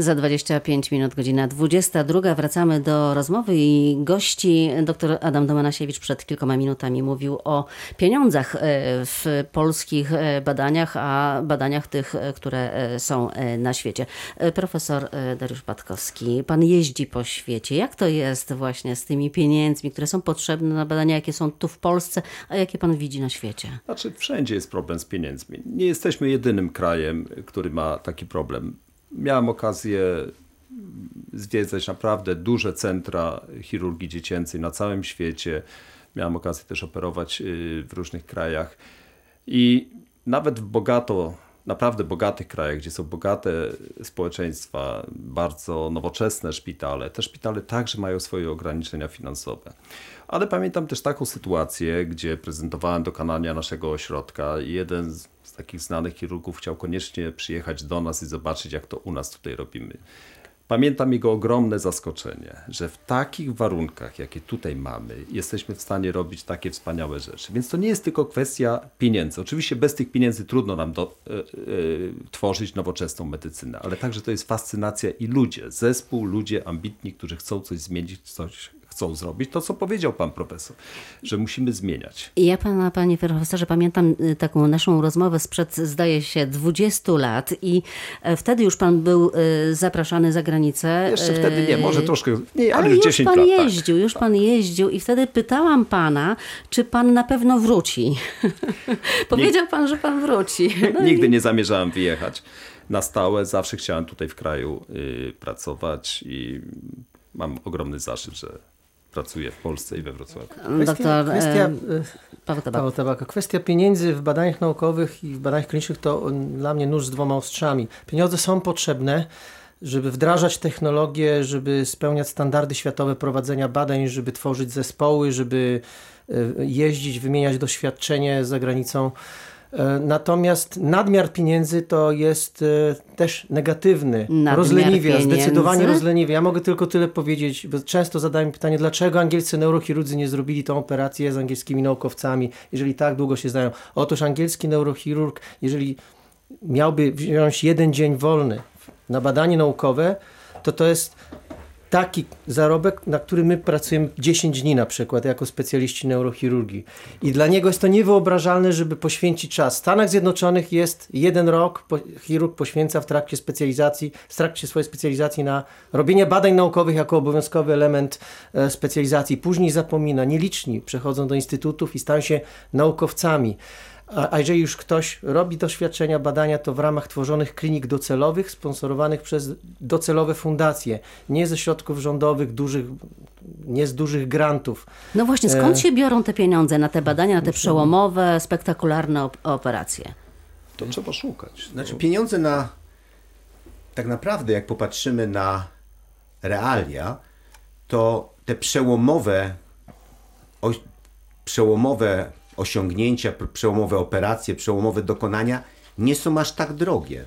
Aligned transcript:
Za 0.00 0.14
25 0.14 0.90
minut, 0.90 1.14
godzina 1.14 1.48
22. 1.48 2.34
Wracamy 2.34 2.80
do 2.80 3.14
rozmowy 3.14 3.52
i 3.56 3.96
gości. 3.98 4.70
Dr 4.82 5.18
Adam 5.20 5.46
Domanasiewicz 5.46 5.98
przed 5.98 6.26
kilkoma 6.26 6.56
minutami 6.56 7.02
mówił 7.02 7.38
o 7.44 7.64
pieniądzach 7.96 8.54
e, 8.54 8.58
w 9.04 9.44
polskich 9.52 10.12
e, 10.12 10.40
badaniach, 10.40 10.96
a 10.96 11.42
badaniach 11.44 11.86
tych, 11.86 12.14
e, 12.14 12.32
które 12.32 12.70
są 12.98 13.28
na 13.58 13.74
świecie. 13.74 14.06
Profesor 14.54 15.08
Dariusz 15.38 15.62
Patkowski, 15.62 16.44
pan 16.44 16.62
jeździ 16.62 17.06
po 17.06 17.24
świecie. 17.24 17.76
Jak 17.76 17.94
to 17.94 18.06
jest 18.06 18.52
właśnie 18.52 18.96
z 18.96 19.04
tymi 19.04 19.30
pieniędzmi, 19.30 19.90
które 19.90 20.06
są 20.06 20.22
potrzebne 20.22 20.74
na 20.74 20.86
badania, 20.86 21.14
jakie 21.14 21.32
są 21.32 21.50
tu 21.50 21.68
w 21.68 21.78
Polsce, 21.78 22.22
a 22.48 22.56
jakie 22.56 22.78
pan 22.78 22.96
widzi 22.96 23.20
na 23.20 23.28
świecie? 23.28 23.68
Znaczy, 23.84 24.12
wszędzie 24.16 24.54
jest 24.54 24.70
problem 24.70 24.98
z 24.98 25.04
pieniędzmi. 25.04 25.62
Nie 25.66 25.86
jesteśmy 25.86 26.30
jedynym 26.30 26.70
krajem, 26.70 27.28
który 27.46 27.70
ma 27.70 27.98
taki 27.98 28.26
problem 28.26 28.76
miałem 29.12 29.48
okazję 29.48 30.02
zwiedzać 31.32 31.86
naprawdę 31.86 32.34
duże 32.34 32.72
centra 32.72 33.40
chirurgii 33.62 34.08
dziecięcej 34.08 34.60
na 34.60 34.70
całym 34.70 35.04
świecie. 35.04 35.62
Miałem 36.16 36.36
okazję 36.36 36.64
też 36.64 36.84
operować 36.84 37.40
y, 37.40 37.84
w 37.88 37.92
różnych 37.92 38.26
krajach. 38.26 38.76
I 39.46 39.90
nawet 40.26 40.60
w 40.60 40.64
bogato, 40.64 41.34
naprawdę 41.70 42.04
bogatych 42.04 42.48
krajach, 42.48 42.78
gdzie 42.78 42.90
są 42.90 43.04
bogate 43.04 43.50
społeczeństwa, 44.02 45.06
bardzo 45.08 45.90
nowoczesne 45.90 46.52
szpitale, 46.52 47.10
te 47.10 47.22
szpitale 47.22 47.60
także 47.60 48.00
mają 48.00 48.20
swoje 48.20 48.50
ograniczenia 48.50 49.08
finansowe. 49.08 49.72
Ale 50.28 50.46
pamiętam 50.46 50.86
też 50.86 51.02
taką 51.02 51.24
sytuację, 51.26 52.06
gdzie 52.06 52.36
prezentowałem 52.36 53.02
dokonania 53.02 53.54
naszego 53.54 53.90
ośrodka 53.90 54.60
i 54.60 54.72
jeden 54.72 55.12
z 55.42 55.52
takich 55.56 55.80
znanych 55.80 56.14
chirurgów 56.14 56.58
chciał 56.58 56.76
koniecznie 56.76 57.32
przyjechać 57.32 57.84
do 57.84 58.00
nas 58.00 58.22
i 58.22 58.26
zobaczyć, 58.26 58.72
jak 58.72 58.86
to 58.86 58.96
u 58.96 59.12
nas 59.12 59.30
tutaj 59.30 59.56
robimy. 59.56 59.98
Pamiętam 60.70 61.12
jego 61.12 61.32
ogromne 61.32 61.78
zaskoczenie, 61.78 62.56
że 62.68 62.88
w 62.88 62.98
takich 62.98 63.54
warunkach, 63.54 64.18
jakie 64.18 64.40
tutaj 64.40 64.76
mamy, 64.76 65.24
jesteśmy 65.30 65.74
w 65.74 65.82
stanie 65.82 66.12
robić 66.12 66.42
takie 66.42 66.70
wspaniałe 66.70 67.20
rzeczy. 67.20 67.52
Więc 67.52 67.68
to 67.68 67.76
nie 67.76 67.88
jest 67.88 68.04
tylko 68.04 68.24
kwestia 68.24 68.80
pieniędzy. 68.98 69.40
Oczywiście 69.40 69.76
bez 69.76 69.94
tych 69.94 70.10
pieniędzy 70.10 70.44
trudno 70.44 70.76
nam 70.76 70.92
do, 70.92 71.14
y, 71.26 71.58
y, 71.58 72.14
tworzyć 72.30 72.74
nowoczesną 72.74 73.24
medycynę, 73.24 73.78
ale 73.78 73.96
także 73.96 74.20
to 74.20 74.30
jest 74.30 74.48
fascynacja 74.48 75.10
i 75.10 75.26
ludzie, 75.26 75.70
zespół, 75.70 76.24
ludzie 76.24 76.68
ambitni, 76.68 77.12
którzy 77.12 77.36
chcą 77.36 77.60
coś 77.60 77.78
zmienić, 77.78 78.20
coś 78.20 78.70
chcą 79.00 79.14
zrobić, 79.14 79.50
to 79.50 79.60
co 79.60 79.74
powiedział 79.74 80.12
pan 80.12 80.30
profesor, 80.30 80.76
że 81.22 81.36
musimy 81.36 81.72
zmieniać. 81.72 82.30
Ja 82.36 82.58
pana, 82.58 82.90
panie 82.90 83.18
profesorze, 83.18 83.66
pamiętam 83.66 84.14
y, 84.20 84.36
taką 84.36 84.68
naszą 84.68 85.02
rozmowę 85.02 85.38
sprzed, 85.38 85.76
zdaje 85.76 86.22
się, 86.22 86.46
20 86.46 87.12
lat 87.12 87.54
i 87.62 87.82
e, 88.22 88.36
wtedy 88.36 88.64
już 88.64 88.76
pan 88.76 89.00
był 89.00 89.32
y, 89.70 89.74
zapraszany 89.74 90.32
za 90.32 90.42
granicę. 90.42 91.08
Jeszcze 91.10 91.32
wtedy 91.34 91.66
nie, 91.68 91.76
może 91.76 92.02
troszkę, 92.02 92.40
nie, 92.54 92.74
ale, 92.74 92.84
ale 92.84 92.94
już 92.94 93.04
10 93.04 93.26
pan 93.28 93.38
lat. 93.38 93.48
Tak. 93.48 93.64
jeździł, 93.66 93.96
tak. 93.96 94.02
już 94.02 94.14
pan 94.14 94.34
jeździł 94.34 94.90
i 94.90 95.00
wtedy 95.00 95.26
pytałam 95.26 95.84
pana, 95.84 96.36
czy 96.70 96.84
pan 96.84 97.12
na 97.12 97.24
pewno 97.24 97.58
wróci. 97.58 98.16
Powiedział 99.28 99.66
pan, 99.66 99.88
że 99.88 99.96
pan 99.96 100.20
wróci. 100.20 100.74
No 100.94 101.02
Nigdy 101.02 101.26
i... 101.26 101.30
nie 101.30 101.40
zamierzałem 101.40 101.90
wyjechać 101.90 102.42
na 102.90 103.02
stałe. 103.02 103.46
Zawsze 103.46 103.76
chciałem 103.76 104.04
tutaj 104.04 104.28
w 104.28 104.34
kraju 104.34 104.84
y, 104.90 105.32
pracować 105.40 106.24
i 106.26 106.60
mam 107.34 107.58
ogromny 107.64 107.98
zaszczyt, 107.98 108.34
że 108.34 108.58
pracuje 109.12 109.50
w 109.50 109.56
Polsce 109.56 109.98
i 109.98 110.02
we 110.02 110.12
Wrocławiu. 110.12 110.48
Kwestia, 110.48 110.84
Doktor 110.84 111.24
kwestia, 111.24 111.64
e, 111.64 111.70
Paweł 112.46 112.62
Tabaka. 112.62 112.78
Paweł 112.78 112.92
Tabaka. 112.92 113.26
Kwestia 113.26 113.60
pieniędzy 113.60 114.14
w 114.14 114.22
badaniach 114.22 114.60
naukowych 114.60 115.24
i 115.24 115.34
w 115.34 115.38
badaniach 115.38 115.66
klinicznych 115.66 115.98
to 115.98 116.30
dla 116.30 116.74
mnie 116.74 116.86
nóż 116.86 117.06
z 117.06 117.10
dwoma 117.10 117.36
ostrzami. 117.36 117.88
Pieniądze 118.06 118.38
są 118.38 118.60
potrzebne, 118.60 119.26
żeby 119.82 120.10
wdrażać 120.10 120.58
technologię, 120.58 121.44
żeby 121.44 121.86
spełniać 121.86 122.28
standardy 122.28 122.74
światowe 122.74 123.16
prowadzenia 123.16 123.68
badań, 123.68 124.08
żeby 124.08 124.32
tworzyć 124.32 124.72
zespoły, 124.72 125.32
żeby 125.32 125.80
e, 126.28 126.34
jeździć, 126.64 127.20
wymieniać 127.20 127.58
doświadczenie 127.58 128.44
za 128.44 128.58
granicą. 128.58 129.10
E, 129.72 130.00
natomiast 130.00 130.76
nadmiar 130.76 131.32
pieniędzy 131.32 131.82
to 131.82 132.12
jest 132.12 132.62
e, 132.62 133.16
też 133.16 133.46
negatywny. 133.50 134.26
Nadmiar 134.28 134.56
rozleniwia, 134.56 135.12
pieniędzy? 135.16 135.36
zdecydowanie 135.36 135.86
rozleniwia. 135.86 136.34
Ja 136.34 136.40
mogę 136.40 136.60
tylko 136.60 136.86
tyle 136.86 137.08
powiedzieć, 137.08 137.66
bo 137.66 137.80
często 137.80 138.20
zadaję 138.20 138.52
pytanie, 138.52 138.78
dlaczego 138.78 139.20
angielscy 139.20 139.58
neurochirurdzy 139.58 140.16
nie 140.16 140.28
zrobili 140.28 140.64
tą 140.64 140.78
operację 140.78 141.32
z 141.32 141.36
angielskimi 141.36 141.82
naukowcami, 141.82 142.50
jeżeli 142.72 142.94
tak 142.94 143.16
długo 143.16 143.36
się 143.36 143.48
znają. 143.48 143.70
Otóż 143.94 144.22
angielski 144.22 144.68
neurochirurg, 144.68 145.40
jeżeli 145.62 145.96
miałby 146.62 147.12
wziąć 147.12 147.64
jeden 147.64 147.92
dzień 147.92 148.16
wolny 148.16 148.60
na 149.08 149.20
badanie 149.20 149.56
naukowe, 149.56 150.16
to 150.62 150.72
to 150.72 150.86
jest 150.86 151.16
taki 151.90 152.24
zarobek, 152.46 153.06
na 153.06 153.18
który 153.18 153.44
my 153.44 153.58
pracujemy 153.58 154.08
10 154.18 154.62
dni 154.62 154.74
na 154.74 154.86
przykład 154.86 155.24
jako 155.24 155.46
specjaliści 155.46 156.08
neurochirurgii. 156.08 156.84
I 157.22 157.32
dla 157.32 157.46
niego 157.46 157.68
jest 157.68 157.80
to 157.80 157.86
niewyobrażalne, 157.86 158.72
żeby 158.72 158.96
poświęcić 158.96 159.54
czas. 159.54 159.74
W 159.74 159.78
Stanach 159.78 160.08
Zjednoczonych 160.08 160.72
jest 160.72 161.08
jeden 161.12 161.48
rok, 161.48 161.82
po, 161.88 161.98
chirurg 162.20 162.54
poświęca 162.54 163.00
w 163.00 163.06
trakcie 163.06 163.36
specjalizacji, 163.36 164.12
w 164.28 164.36
trakcie 164.36 164.66
swojej 164.66 164.84
specjalizacji 164.84 165.44
na 165.44 165.64
robienie 165.92 166.26
badań 166.26 166.54
naukowych 166.54 166.96
jako 166.96 167.16
obowiązkowy 167.16 167.72
element 167.72 168.18
e, 168.54 168.70
specjalizacji. 168.70 169.36
Później 169.36 169.70
zapomina. 169.70 170.24
Nieliczni 170.24 170.80
przechodzą 170.80 171.26
do 171.26 171.34
instytutów 171.34 171.94
i 171.94 171.98
stają 171.98 172.20
się 172.20 172.40
naukowcami. 172.72 173.56
A, 174.16 174.38
jeżeli 174.38 174.60
już 174.60 174.76
ktoś 174.76 175.18
robi 175.22 175.56
doświadczenia, 175.56 176.18
badania, 176.18 176.58
to 176.58 176.74
w 176.74 176.78
ramach 176.78 177.08
tworzonych 177.08 177.54
klinik 177.54 177.86
docelowych, 177.86 178.50
sponsorowanych 178.50 179.22
przez 179.22 179.50
docelowe 179.80 180.34
fundacje, 180.34 180.98
nie 181.28 181.46
ze 181.46 181.58
środków 181.58 181.98
rządowych, 181.98 182.54
dużych, 182.54 182.86
nie 183.64 183.86
z 183.86 183.94
dużych 183.94 184.28
grantów. 184.28 184.86
No 185.14 185.26
właśnie, 185.26 185.50
skąd 185.50 185.76
e, 185.76 185.80
się 185.80 185.92
biorą 185.92 186.22
te 186.22 186.34
pieniądze 186.34 186.78
na 186.78 186.88
te 186.88 187.02
badania, 187.02 187.34
na 187.34 187.42
te 187.42 187.52
przełomowe, 187.52 188.40
spektakularne 188.40 189.24
op 189.24 189.36
operacje? 189.42 190.14
To 190.76 190.86
trzeba 190.86 191.12
szukać. 191.12 191.68
Znaczy 191.72 191.94
pieniądze 191.94 192.38
na, 192.38 192.68
tak 193.94 194.06
naprawdę 194.06 194.52
jak 194.52 194.66
popatrzymy 194.66 195.26
na 195.26 195.66
realia, 196.42 197.16
to 197.88 198.32
te 198.44 198.54
przełomowe, 198.54 199.54
o, 200.62 200.70
przełomowe 201.44 202.32
osiągnięcia, 202.60 203.32
przełomowe 203.52 203.98
operacje, 203.98 204.54
przełomowe 204.54 205.02
dokonania 205.02 205.64
nie 205.98 206.14
są 206.14 206.38
aż 206.38 206.52
tak 206.52 206.72
drogie. 206.72 207.24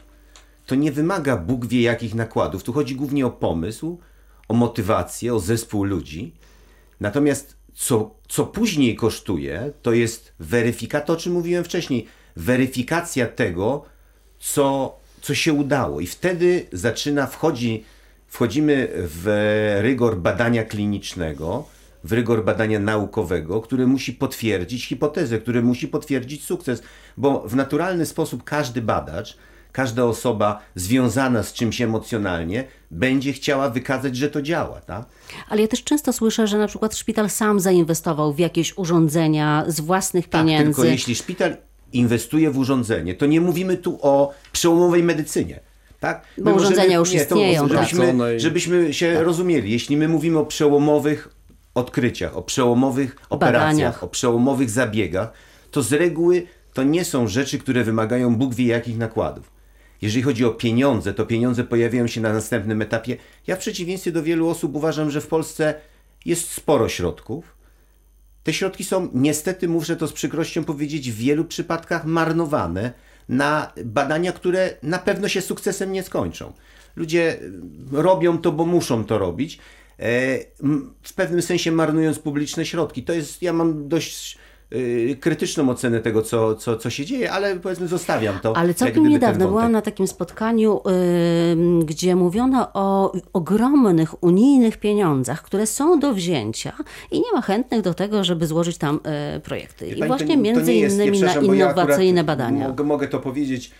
To 0.65 0.75
nie 0.75 0.91
wymaga 0.91 1.37
Bóg 1.37 1.65
wie 1.65 1.81
jakich 1.81 2.15
nakładów. 2.15 2.63
Tu 2.63 2.73
chodzi 2.73 2.95
głównie 2.95 3.25
o 3.25 3.31
pomysł, 3.31 3.99
o 4.47 4.53
motywację, 4.53 5.35
o 5.35 5.39
zespół 5.39 5.83
ludzi. 5.83 6.33
Natomiast 6.99 7.57
co, 7.73 8.15
co 8.27 8.45
później 8.45 8.95
kosztuje, 8.95 9.71
to 9.81 9.93
jest 9.93 10.33
weryfikacja, 10.39 11.13
o 11.13 11.17
czym 11.17 11.33
mówiłem 11.33 11.63
wcześniej, 11.63 12.07
weryfikacja 12.35 13.27
tego, 13.27 13.85
co, 14.39 14.95
co 15.21 15.35
się 15.35 15.53
udało. 15.53 15.99
I 15.99 16.07
wtedy 16.07 16.65
zaczyna, 16.71 17.27
wchodzi, 17.27 17.83
wchodzimy 18.27 18.89
w 18.93 19.25
rygor 19.81 20.17
badania 20.17 20.63
klinicznego, 20.63 21.65
w 22.03 22.11
rygor 22.11 22.45
badania 22.45 22.79
naukowego, 22.79 23.61
który 23.61 23.87
musi 23.87 24.13
potwierdzić 24.13 24.85
hipotezę, 24.85 25.39
który 25.39 25.61
musi 25.61 25.87
potwierdzić 25.87 26.43
sukces, 26.43 26.83
bo 27.17 27.43
w 27.47 27.55
naturalny 27.55 28.05
sposób 28.05 28.43
każdy 28.43 28.81
badacz, 28.81 29.37
każda 29.71 30.05
osoba 30.05 30.59
związana 30.75 31.43
z 31.43 31.53
czymś 31.53 31.81
emocjonalnie 31.81 32.63
będzie 32.91 33.33
chciała 33.33 33.69
wykazać, 33.69 34.17
że 34.17 34.29
to 34.29 34.41
działa. 34.41 34.81
Tak? 34.81 35.05
Ale 35.49 35.61
ja 35.61 35.67
też 35.67 35.83
często 35.83 36.13
słyszę, 36.13 36.47
że 36.47 36.57
na 36.57 36.67
przykład 36.67 36.95
szpital 36.95 37.29
sam 37.29 37.59
zainwestował 37.59 38.33
w 38.33 38.39
jakieś 38.39 38.77
urządzenia 38.77 39.63
z 39.67 39.79
własnych 39.79 40.29
tak, 40.29 40.41
pieniędzy. 40.41 40.65
Tylko 40.65 40.83
jeśli 40.83 41.15
szpital 41.15 41.57
inwestuje 41.93 42.51
w 42.51 42.57
urządzenie, 42.57 43.15
to 43.15 43.25
nie 43.25 43.41
mówimy 43.41 43.77
tu 43.77 43.99
o 44.01 44.33
przełomowej 44.51 45.03
medycynie. 45.03 45.59
Tak? 45.99 46.25
Bo 46.37 46.49
My 46.49 46.55
urządzenia 46.55 46.83
możemy, 46.83 46.99
już 46.99 47.11
nie, 47.11 47.21
istnieją. 47.21 47.67
To, 47.67 47.73
żebyśmy, 47.73 48.07
tak. 48.07 48.39
żebyśmy 48.39 48.93
się 48.93 49.13
tak. 49.15 49.25
rozumieli, 49.25 49.71
jeśli 49.71 49.97
my 49.97 50.07
mówimy 50.07 50.39
o 50.39 50.45
przełomowych 50.45 51.29
odkryciach, 51.73 52.37
o 52.37 52.41
przełomowych 52.41 53.15
operacjach, 53.29 53.63
Badaniach. 53.63 54.03
o 54.03 54.07
przełomowych 54.07 54.69
zabiegach, 54.69 55.33
to 55.71 55.81
z 55.81 55.93
reguły 55.93 56.47
to 56.73 56.83
nie 56.83 57.05
są 57.05 57.27
rzeczy, 57.27 57.59
które 57.59 57.83
wymagają 57.83 58.35
Bóg 58.35 58.55
wie 58.55 58.65
jakich 58.65 58.97
nakładów. 58.97 59.53
Jeżeli 60.01 60.23
chodzi 60.23 60.45
o 60.45 60.51
pieniądze, 60.51 61.13
to 61.13 61.25
pieniądze 61.25 61.63
pojawiają 61.63 62.07
się 62.07 62.21
na 62.21 62.33
następnym 62.33 62.81
etapie. 62.81 63.17
Ja 63.47 63.55
w 63.55 63.59
przeciwieństwie 63.59 64.11
do 64.11 64.23
wielu 64.23 64.49
osób 64.49 64.75
uważam, 64.75 65.11
że 65.11 65.21
w 65.21 65.27
Polsce 65.27 65.73
jest 66.25 66.51
sporo 66.51 66.89
środków. 66.89 67.55
Te 68.43 68.53
środki 68.53 68.83
są, 68.83 69.09
niestety 69.13 69.67
muszę 69.67 69.95
to 69.95 70.07
z 70.07 70.13
przykrością 70.13 70.63
powiedzieć, 70.63 71.11
w 71.11 71.15
wielu 71.15 71.45
przypadkach 71.45 72.05
marnowane 72.05 72.93
na 73.29 73.73
badania, 73.85 74.31
które 74.31 74.75
na 74.83 74.99
pewno 74.99 75.27
się 75.27 75.41
sukcesem 75.41 75.91
nie 75.91 76.03
skończą. 76.03 76.53
Ludzie 76.95 77.39
robią 77.91 78.37
to, 78.37 78.51
bo 78.51 78.65
muszą 78.65 79.05
to 79.05 79.17
robić, 79.17 79.59
w 81.03 81.13
pewnym 81.15 81.41
sensie 81.41 81.71
marnując 81.71 82.19
publiczne 82.19 82.65
środki. 82.65 83.03
To 83.03 83.13
jest, 83.13 83.41
ja 83.41 83.53
mam 83.53 83.87
dość 83.87 84.37
y, 84.73 85.17
krytyczną 85.19 85.69
ocenę 85.69 85.99
tego, 85.99 86.21
co, 86.21 86.55
co, 86.55 86.77
co 86.77 86.89
się 86.89 87.05
dzieje, 87.05 87.31
ale 87.31 87.55
powiedzmy 87.55 87.87
zostawiam 87.87 88.39
to. 88.39 88.57
Ale 88.57 88.73
całkiem 88.73 89.07
niedawno 89.07 89.47
byłam 89.47 89.71
na 89.71 89.81
takim 89.81 90.07
spotkaniu, 90.07 90.81
ym, 91.51 91.85
gdzie 91.85 92.15
mówiono 92.15 92.69
o 92.73 93.13
ogromnych 93.33 94.23
unijnych 94.23 94.77
pieniądzach, 94.77 95.41
które 95.43 95.67
są 95.67 95.99
do 95.99 96.13
wzięcia 96.13 96.73
i 97.11 97.19
nie 97.19 97.31
ma 97.33 97.41
chętnych 97.41 97.81
do 97.81 97.93
tego, 97.93 98.23
żeby 98.23 98.47
złożyć 98.47 98.77
tam 98.77 98.99
y, 99.35 99.39
projekty. 99.39 99.85
Wie 99.85 99.91
I 99.91 99.99
pani, 99.99 100.07
właśnie 100.07 100.27
to 100.27 100.33
to 100.33 100.39
między 100.39 100.71
nie 100.71 100.79
jest- 100.79 100.95
innymi 100.95 101.19
na 101.21 101.33
ja 101.33 101.41
innowacyjne 101.41 102.23
badania. 102.23 102.67
Mogę, 102.67 102.83
mogę 102.83 103.07
to 103.07 103.19
powiedzieć 103.19 103.67
e, 103.67 103.73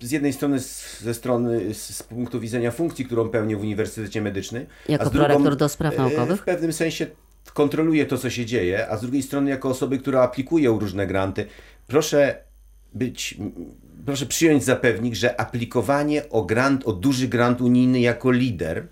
z 0.00 0.10
jednej 0.10 0.32
strony 0.32 0.60
z, 0.60 1.00
ze 1.00 1.14
strony 1.14 1.74
z, 1.74 1.96
z 1.96 2.02
punktu 2.02 2.40
widzenia 2.40 2.70
funkcji, 2.70 3.04
którą 3.04 3.28
pełnię 3.28 3.56
w 3.56 3.60
Uniwersytecie 3.60 4.22
Medycznym. 4.22 4.66
Jako 4.88 5.04
a 5.04 5.08
z 5.08 5.10
drugą, 5.10 5.26
prorektor 5.26 5.56
do 5.56 5.68
spraw 5.68 5.94
e, 5.94 5.96
naukowych? 5.96 6.40
W 6.40 6.44
pewnym 6.44 6.72
sensie 6.72 7.06
kontroluję 7.54 8.06
to, 8.06 8.18
co 8.18 8.30
się 8.30 8.46
dzieje, 8.46 8.88
a 8.88 8.96
z 8.96 9.00
drugiej 9.00 9.22
strony 9.22 9.50
jako 9.50 9.68
osoby, 9.68 9.98
które 9.98 10.20
aplikują 10.20 10.78
różne 10.78 11.06
granty, 11.06 11.46
proszę 11.86 12.38
być, 12.94 13.38
proszę 14.06 14.26
przyjąć 14.26 14.64
za 14.64 14.76
pewnik, 14.76 15.14
że 15.14 15.40
aplikowanie 15.40 16.28
o 16.28 16.42
grant, 16.42 16.86
o 16.86 16.92
duży 16.92 17.28
grant 17.28 17.60
unijny 17.60 18.00
jako 18.00 18.30
lider 18.30 18.86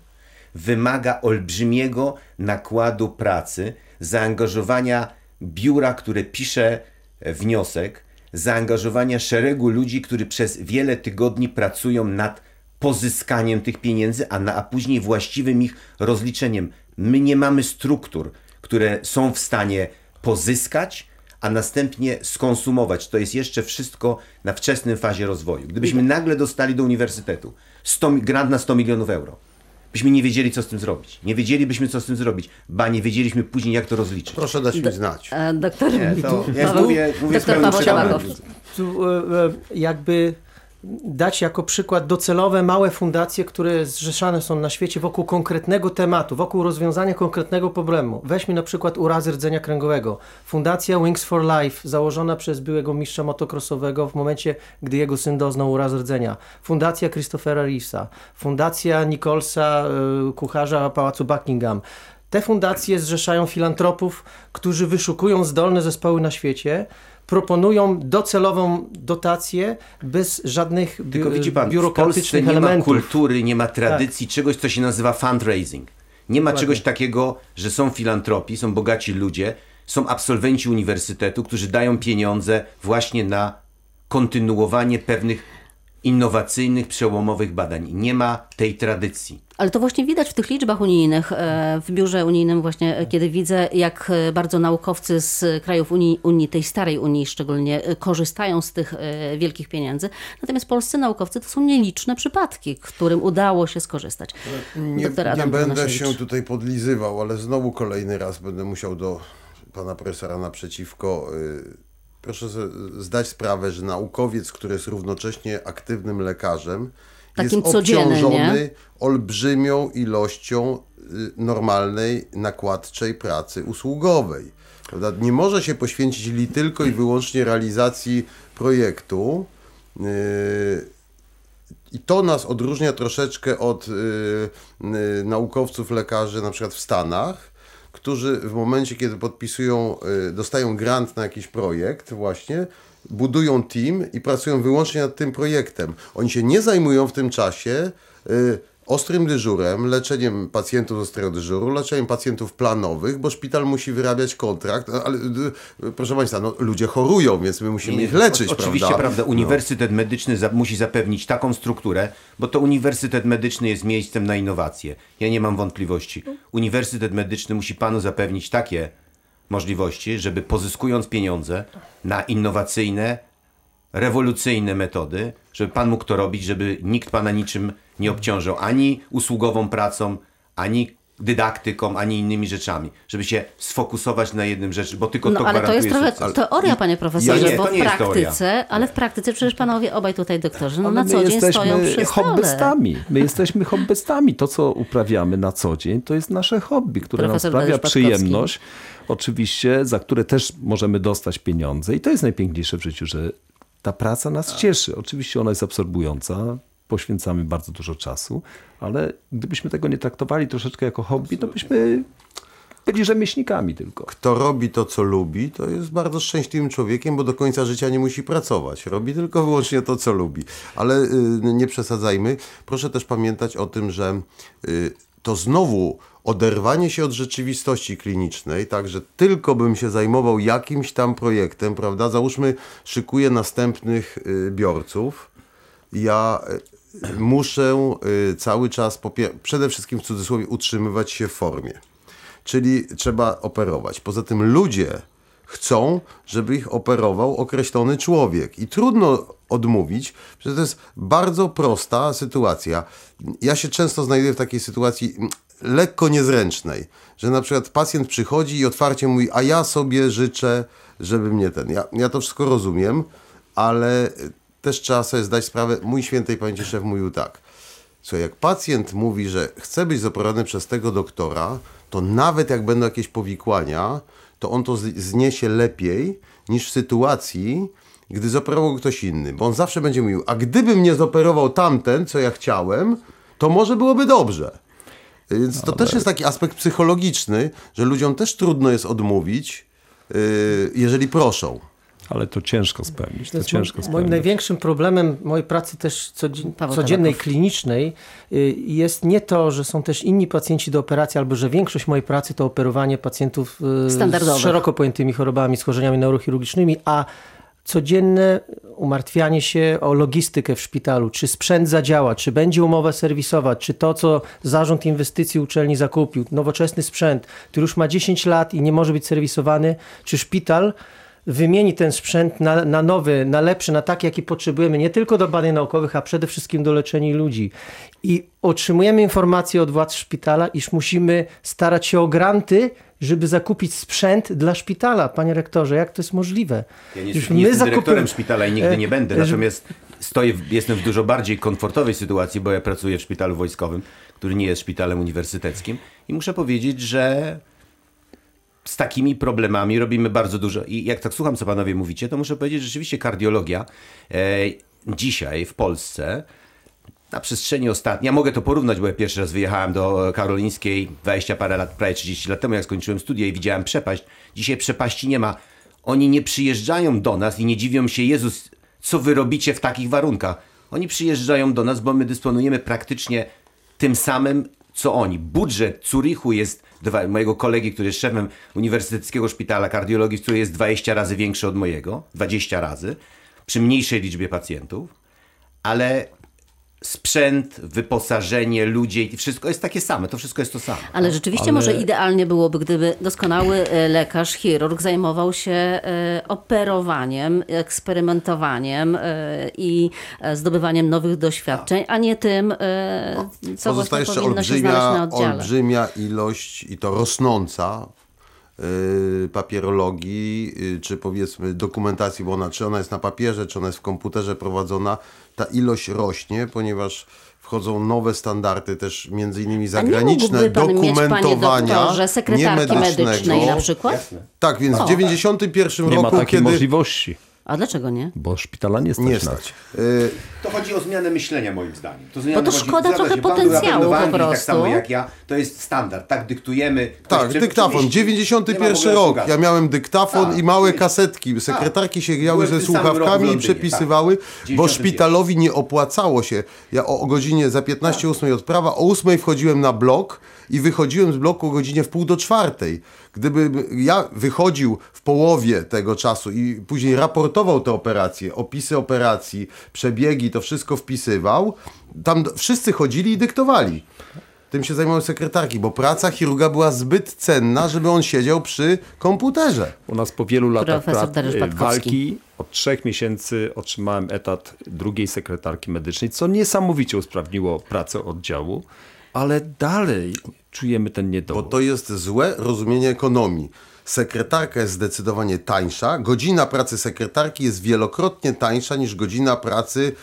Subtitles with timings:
[0.55, 6.79] wymaga olbrzymiego nakładu pracy, zaangażowania biura, które pisze
[7.21, 8.04] wniosek,
[8.37, 12.41] zaangażowania szeregu ludzi, którzy przez wiele tygodni pracują nad
[12.79, 16.71] pozyskaniem tych pieniędzy, a, na, a później właściwym ich rozliczeniem.
[16.97, 19.87] My nie mamy struktur, które są w stanie
[20.21, 21.07] pozyskać,
[21.41, 23.07] a następnie skonsumować.
[23.09, 25.67] To jest jeszcze wszystko na wczesnym fazie rozwoju.
[25.67, 27.53] Gdybyśmy nagle dostali do uniwersytetu
[27.83, 29.39] 100, mi- grant na 100 milionów euro,
[29.95, 31.19] byśmy nie wiedzieli, co z tym zrobić.
[31.23, 32.49] Nie wiedzielibyśmy, co z tym zrobić.
[32.69, 34.35] Ba, nie wiedzieliśmy później, jak to rozliczyć.
[34.35, 35.29] Proszę dać mi znać.
[35.31, 37.81] E, Doktor, Nie, to ja Paweł- mówię, doktor Paweł
[38.79, 40.33] e, e, jakby
[41.03, 46.63] dać jako przykład docelowe małe fundacje, które zrzeszane są na świecie wokół konkretnego tematu, wokół
[46.63, 48.21] rozwiązania konkretnego problemu.
[48.23, 50.17] Weźmy na przykład urazy rdzenia kręgowego.
[50.45, 55.71] Fundacja Wings for Life, założona przez byłego mistrza motocrossowego w momencie, gdy jego syn doznał
[55.71, 56.37] urazu rdzenia.
[56.63, 58.07] Fundacja Christophera Reevesa.
[58.35, 59.85] Fundacja Nicholsa,
[60.29, 61.81] e, kucharza Pałacu Buckingham.
[62.29, 66.85] Te fundacje zrzeszają filantropów, którzy wyszukują zdolne zespoły na świecie,
[67.27, 72.85] proponują docelową dotację bez żadnych bi- Tylko widzi pan, w Polsce biurokratycznych nie ma elementów.
[72.85, 75.87] kultury, nie ma tradycji czegoś, co się nazywa fundraising.
[76.29, 76.59] Nie ma Dokładnie.
[76.67, 79.55] czegoś takiego, że są filantropi, są bogaci ludzie,
[79.85, 83.53] są absolwenci uniwersytetu, którzy dają pieniądze właśnie na
[84.07, 85.43] kontynuowanie pewnych
[86.05, 87.91] innowacyjnych, przełomowych badań.
[87.93, 89.39] Nie ma tej tradycji.
[89.57, 93.29] Ale to właśnie widać w tych liczbach unijnych, e, w biurze unijnym właśnie, e, kiedy
[93.29, 98.73] widzę, jak e, bardzo naukowcy z krajów Unii, Unii tej starej Unii szczególnie, korzystają z
[98.73, 98.93] tych
[99.37, 100.09] wielkich pieniędzy.
[100.41, 104.29] Natomiast polscy naukowcy to są nieliczne przypadki, którym udało się skorzystać.
[104.75, 109.19] Nie, nie będę się tutaj podlizywał, ale znowu kolejny raz będę musiał do
[109.73, 111.29] pana profesora naprzeciwko.
[111.35, 111.84] y,
[112.25, 112.47] Proszę
[112.99, 116.91] zdać sprawę, że naukowiec, który jest równocześnie aktywnym lekarzem,
[117.35, 118.69] Takim jest obciążony
[118.99, 124.51] olbrzymią ilością y, normalnej, nakładczej pracy usługowej.
[124.87, 125.11] Prawda?
[125.19, 128.25] Nie może się poświęcić li tylko i wyłącznie realizacji
[128.55, 129.45] projektu.
[129.99, 130.05] Yy,
[131.91, 137.51] i to nas odróżnia troszeczkę od y, y, naukowców, lekarzy na przykład w Stanach,
[137.95, 139.97] którzy w momencie, kiedy podpisują,
[140.29, 142.67] y, dostają grant na jakiś projekt właśnie,
[143.09, 145.93] budują team i pracują wyłącznie nad tym projektem.
[146.15, 147.91] Oni się nie zajmują w tym czasie
[148.29, 154.35] y, ostrym dyżurem, leczeniem pacjentów z ostrego dyżuru, leczeniem pacjentów planowych, bo szpital musi wyrabiać
[154.35, 155.17] kontrakt, no, ale
[155.95, 159.03] proszę Państwa, no, ludzie chorują, więc my musimy ich leczyć, o, Oczywiście, prawda?
[159.03, 162.09] prawda, Uniwersytet Medyczny za, musi zapewnić taką strukturę,
[162.39, 164.95] bo to Uniwersytet Medyczny jest miejscem na innowacje.
[165.19, 166.23] Ja nie mam wątpliwości.
[166.51, 168.89] Uniwersytet Medyczny musi panu zapewnić takie
[169.49, 171.63] możliwości, żeby pozyskując pieniądze
[172.03, 173.17] na innowacyjne,
[173.93, 179.69] rewolucyjne metody, żeby pan mógł to robić, żeby nikt pana niczym nie obciążał ani usługową
[179.69, 180.17] pracą,
[180.55, 185.47] ani dydaktyką, ani innymi rzeczami, żeby się sfokusować na jednym rzeczy, bo tylko No to
[185.47, 186.33] ale to jest trochę sukces.
[186.33, 190.13] teoria, panie profesorze, Ja nie, bo to w praktyce, ale w praktyce przecież panowie obaj
[190.13, 192.27] tutaj doktorzy, no Ale na co dzień jesteśmy stoją przy stole.
[192.27, 192.97] hobbystami.
[193.09, 194.35] My jesteśmy hobbystami.
[194.35, 198.59] To, co uprawiamy na co dzień, to jest nasze hobby, które Profesor nam sprawia przyjemność.
[199.07, 201.95] Oczywiście, za które też możemy dostać pieniądze.
[201.95, 203.31] I to jest najpiękniejsze w życiu, że
[203.85, 204.95] ta praca nas cieszy.
[204.95, 206.57] Oczywiście ona jest absorbująca.
[206.87, 208.41] Poświęcamy bardzo dużo czasu,
[208.79, 212.03] ale gdybyśmy tego nie traktowali troszeczkę jako hobby, to byśmy
[212.85, 214.05] byli rzemieślnikami tylko.
[214.05, 217.99] Kto robi to, co lubi, to jest bardzo szczęśliwym człowiekiem, bo do końca życia nie
[217.99, 218.85] musi pracować.
[218.85, 220.43] Robi tylko wyłącznie to, co lubi.
[220.75, 221.09] Ale y,
[221.41, 222.37] nie przesadzajmy.
[222.65, 224.21] Proszę też pamiętać o tym, że
[224.67, 230.91] y, to znowu oderwanie się od rzeczywistości klinicznej, tak, że tylko bym się zajmował jakimś
[230.91, 232.09] tam projektem, prawda?
[232.09, 235.31] Załóżmy, szykuję następnych y, biorców.
[235.93, 236.41] Ja
[237.09, 237.97] y, muszę
[238.31, 238.99] y, cały czas,
[239.43, 241.79] przede wszystkim w cudzysłowie, utrzymywać się w formie
[242.45, 243.99] czyli trzeba operować.
[243.99, 245.01] Poza tym ludzie
[245.45, 252.83] chcą, żeby ich operował określony człowiek i trudno odmówić, że to jest bardzo prosta sytuacja.
[253.41, 255.15] Ja się często znajduję w takiej sytuacji,
[255.61, 256.85] lekko niezręcznej,
[257.17, 260.63] że na przykład pacjent przychodzi i otwarcie mówi, a ja sobie życzę,
[260.99, 261.69] żeby mnie ten.
[261.69, 263.03] Ja, ja to wszystko rozumiem,
[263.55, 264.09] ale
[264.61, 267.41] też trzeba sobie zdać sprawę, mój świętej pamięci szef mówił tak,
[268.05, 271.59] Słuchaj, jak pacjent mówi, że chce być zoperowany przez tego doktora,
[271.89, 274.01] to nawet jak będą jakieś powikłania,
[274.39, 276.19] to on to zniesie lepiej
[276.49, 277.67] niż w sytuacji,
[278.09, 279.33] gdy zoperował ktoś inny.
[279.33, 282.97] Bo on zawsze będzie mówił, a gdybym nie zoperował tamten, co ja chciałem,
[283.37, 284.59] to może byłoby dobrze.
[285.31, 289.65] Więc to też jest taki aspekt psychologiczny, że ludziom też trudno jest odmówić,
[290.09, 290.17] yy,
[290.75, 291.59] jeżeli proszą.
[292.09, 293.31] Ale to ciężko spełnić.
[293.31, 294.09] To, To ciężko moim spełnić.
[294.11, 297.93] największym problemem mojej pracy też codzien- codziennej, klinicznej
[298.31, 302.03] y, jest nie to, że są też inni pacjenci do operacji, albo że większość mojej
[302.03, 307.05] pracy to operowanie pacjentów y, z szeroko pojętymi chorobami, schorzeniami neurochirurgicznymi, a
[307.65, 308.39] codzienne
[308.75, 313.93] umartwianie się o logistykę w szpitalu, czy sprzęt zadziała, czy będzie umowa serwisowa, czy to,
[313.93, 318.93] co zarząd inwestycji uczelni zakupił, nowoczesny sprzęt, który już ma 10 lat i nie może
[318.93, 320.73] być serwisowany, czy szpital
[321.27, 325.27] wymieni ten sprzęt na, na nowy, na lepszy, na taki, jaki potrzebujemy, nie tylko do
[325.27, 327.51] badań naukowych, a przede wszystkim do leczenia ludzi.
[328.03, 332.71] I otrzymujemy informację od władz szpitala, iż musimy starać się o granty,
[333.01, 335.09] żeby zakupić sprzęt dla szpitala.
[335.09, 336.63] Panie rektorze, jak to jest możliwe?
[336.95, 339.67] Ja nie, Już nie jestem zakupy- dyrektorem szpitala i nigdy nie E, będę, że- natomiast
[339.99, 343.81] stoję, w- jestem w dużo bardziej komfortowej sytuacji, bo ja pracuję w szpitalu wojskowym,
[344.15, 347.39] który nie jest szpitalem uniwersyteckim i muszę powiedzieć, że
[348.65, 350.63] z takimi problemami robimy bardzo dużo.
[350.63, 353.65] I jak tak słucham, co panowie mówicie, to muszę powiedzieć, że rzeczywiście kardiologia
[354.11, 354.17] e,
[354.87, 356.23] dzisiaj w Polsce
[357.15, 361.35] na przestrzeni ostatniej, ja mogę to porównać, bo ja pierwszy raz wyjechałem do Karolińskiej 20
[361.35, 364.03] parę lat, prawie 30 lat temu, jak skończyłem studia i widziałem przepaść.
[364.35, 365.35] Dzisiaj przepaści nie ma.
[365.83, 368.49] Oni nie przyjeżdżają do nas i nie dziwią się, Jezus,
[368.81, 370.41] co wy robicie w takich warunkach.
[370.71, 373.25] Oni przyjeżdżają do nas, bo my dysponujemy praktycznie
[373.77, 375.19] tym samym, co oni.
[375.19, 376.63] Budżet Zurichu jest,
[377.07, 382.03] mojego kolegi, który jest szefem Uniwersyteckiego Szpitala Kardiologii, który jest 20 razy większy od mojego,
[382.15, 382.95] 20 razy,
[383.45, 384.89] przy mniejszej liczbie pacjentów,
[385.63, 386.07] ale
[386.85, 390.77] sprzęt, wyposażenie, ludzie i wszystko jest takie same, to wszystko jest to samo.
[390.93, 397.43] Ale rzeczywiście Ale- może idealnie byłoby, gdyby doskonały e, lekarz, chirurg zajmował się e, operowaniem,
[397.47, 398.99] eksperymentowaniem e,
[399.57, 399.89] i
[400.33, 406.91] zdobywaniem nowych doświadczeń, a nie tym, e, co Pozostaje jeszcze olbrzymia, olbrzymia ilość i to
[406.91, 407.87] rosnąca
[409.33, 413.81] papierologii, czy powiedzmy dokumentacji, bo ona, czy ona jest na papierze, czy ona jest w
[413.81, 414.97] komputerze prowadzona,
[415.35, 417.05] ta ilość rośnie, ponieważ
[417.39, 423.09] wchodzą nowe standardy też między innymi zagraniczne mógłby pan mieć, panie dokumentowania doktorze, sekretarki niemedycznego.
[423.09, 424.09] medycznej na przykład?
[424.39, 426.43] Tak, więc w 91 Nie ma roku, takiej kiedy...
[426.43, 427.15] możliwości,
[427.45, 428.11] A dlaczego nie?
[428.15, 429.53] bo szpitala nie stać Nie na stać.
[429.75, 429.81] to.
[429.81, 430.09] Yy,
[430.43, 432.09] To chodzi o zmianę myślenia moim zdaniem.
[432.13, 434.45] To Bo to szkoda trochę się, potencjału po Anglii, Tak prostu.
[434.45, 436.91] samo jak ja, to jest standard, tak dyktujemy.
[437.03, 437.85] Ktoś Tak, dyktafon.
[437.85, 437.99] oczywiście.
[437.99, 439.27] Nie ma w 91 ogóle rok.
[439.27, 440.79] Ja miałem dyktafon Tak, i małe jest.
[440.79, 441.41] kasetki.
[441.41, 444.25] Sekretarki się grały Byłem ze słuchawkami i przepisywały, tak.
[444.41, 444.69] bo 91.
[444.69, 446.43] szpitalowi nie opłacało się.
[446.71, 451.13] Ja o, o godzinie za 15 8 odprawa, o 8 wchodziłem na blok i wychodziłem
[451.13, 452.81] z bloku o godzinie w pół do czwartej.
[453.13, 456.95] Gdyby ja wychodził w połowie tego czasu i później
[457.35, 461.53] raportował te operacje, opisy operacji, przebiegi, to wszystko wpisywał,
[462.03, 463.83] tam wszyscy chodzili i dyktowali.
[464.49, 469.73] Tym się zajmowały sekretarki, bo praca chirurga była zbyt cenna, żeby on siedział przy komputerze.
[469.87, 475.71] U nas po wielu latach pra- y, walki od trzech miesięcy otrzymałem etat drugiej sekretarki
[475.71, 478.63] medycznej, co niesamowicie usprawniło pracę oddziału,
[479.13, 480.13] ale dalej
[480.51, 481.49] czujemy ten Bo niedobór.
[481.49, 483.49] to jest złe rozumienie ekonomii.
[483.85, 485.99] Sekretarka jest zdecydowanie tańsza.
[485.99, 489.95] Godzina pracy sekretarki jest wielokrotnie tańsza niż godzina pracy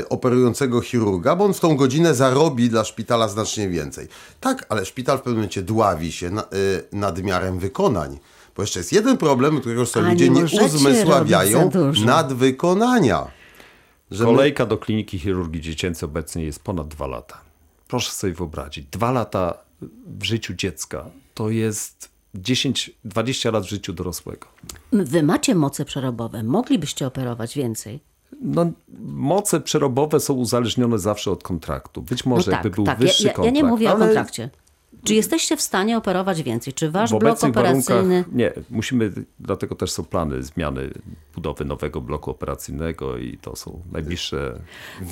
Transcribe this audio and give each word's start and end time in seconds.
y, 0.00 0.08
operującego 0.08 0.80
chirurga, 0.80 1.36
bo 1.36 1.44
on 1.44 1.54
w 1.54 1.60
tą 1.60 1.76
godzinę 1.76 2.14
zarobi 2.14 2.70
dla 2.70 2.84
szpitala 2.84 3.28
znacznie 3.28 3.68
więcej. 3.68 4.08
Tak, 4.40 4.66
ale 4.68 4.84
szpital 4.84 5.18
w 5.18 5.20
pewnym 5.20 5.36
momencie 5.36 5.62
dławi 5.62 6.12
się 6.12 6.30
na, 6.30 6.42
y, 6.42 6.46
nadmiarem 6.92 7.58
wykonań. 7.58 8.18
Bo 8.56 8.62
jeszcze 8.62 8.80
jest 8.80 8.92
jeden 8.92 9.16
problem, 9.16 9.60
którego 9.60 9.86
sobie 9.86 10.08
ludzie 10.10 10.28
nie 10.30 10.44
uzmysławiają 10.44 11.70
nadwykonania. 12.04 13.26
Że 14.10 14.24
my- 14.24 14.30
Kolejka 14.30 14.66
do 14.66 14.78
kliniki 14.78 15.18
chirurgii 15.18 15.60
dziecięcej 15.60 16.06
obecnie 16.06 16.44
jest 16.44 16.62
ponad 16.62 16.88
dwa 16.88 17.06
lata. 17.06 17.40
Proszę 17.88 18.12
sobie 18.12 18.32
wyobrazić, 18.32 18.86
dwa 18.90 19.12
lata 19.12 19.54
w 20.18 20.24
życiu 20.24 20.54
dziecka 20.54 21.04
to 21.34 21.50
jest 21.50 22.15
10-20 22.38 23.52
lat 23.52 23.64
w 23.64 23.68
życiu 23.68 23.92
dorosłego. 23.92 24.46
Wy 24.92 25.22
macie 25.22 25.54
moce 25.54 25.84
przerobowe, 25.84 26.42
moglibyście 26.42 27.06
operować 27.06 27.54
więcej. 27.54 28.00
No, 28.40 28.66
moce 29.08 29.60
przerobowe 29.60 30.20
są 30.20 30.34
uzależnione 30.34 30.98
zawsze 30.98 31.30
od 31.30 31.42
kontraktu. 31.42 32.02
Być 32.02 32.26
może 32.26 32.50
no 32.50 32.56
jakby 32.56 32.70
tak, 32.70 32.76
był 32.76 32.84
tak. 32.84 33.00
Ja, 33.00 33.06
wyższy 33.06 33.22
ja, 33.22 33.28
ja 33.28 33.34
kontrakt. 33.34 33.56
nie 33.56 33.64
mówię 33.64 33.88
o 33.88 33.90
ale 33.90 34.04
kontrakcie. 34.04 34.50
Czy 35.06 35.14
jesteście 35.14 35.56
w 35.56 35.62
stanie 35.62 35.96
operować 35.96 36.42
więcej? 36.42 36.72
Czy 36.72 36.90
wasz 36.90 37.10
W 37.10 37.18
blok 37.18 37.44
operacyjny... 37.44 38.24
nie. 38.32 38.52
Musimy, 38.70 39.12
dlatego 39.40 39.74
też 39.74 39.90
są 39.90 40.04
plany 40.04 40.42
zmiany 40.42 40.90
budowy 41.34 41.64
nowego 41.64 42.00
bloku 42.00 42.30
operacyjnego 42.30 43.18
i 43.18 43.38
to 43.38 43.56
są 43.56 43.82
najbliższe 43.92 44.60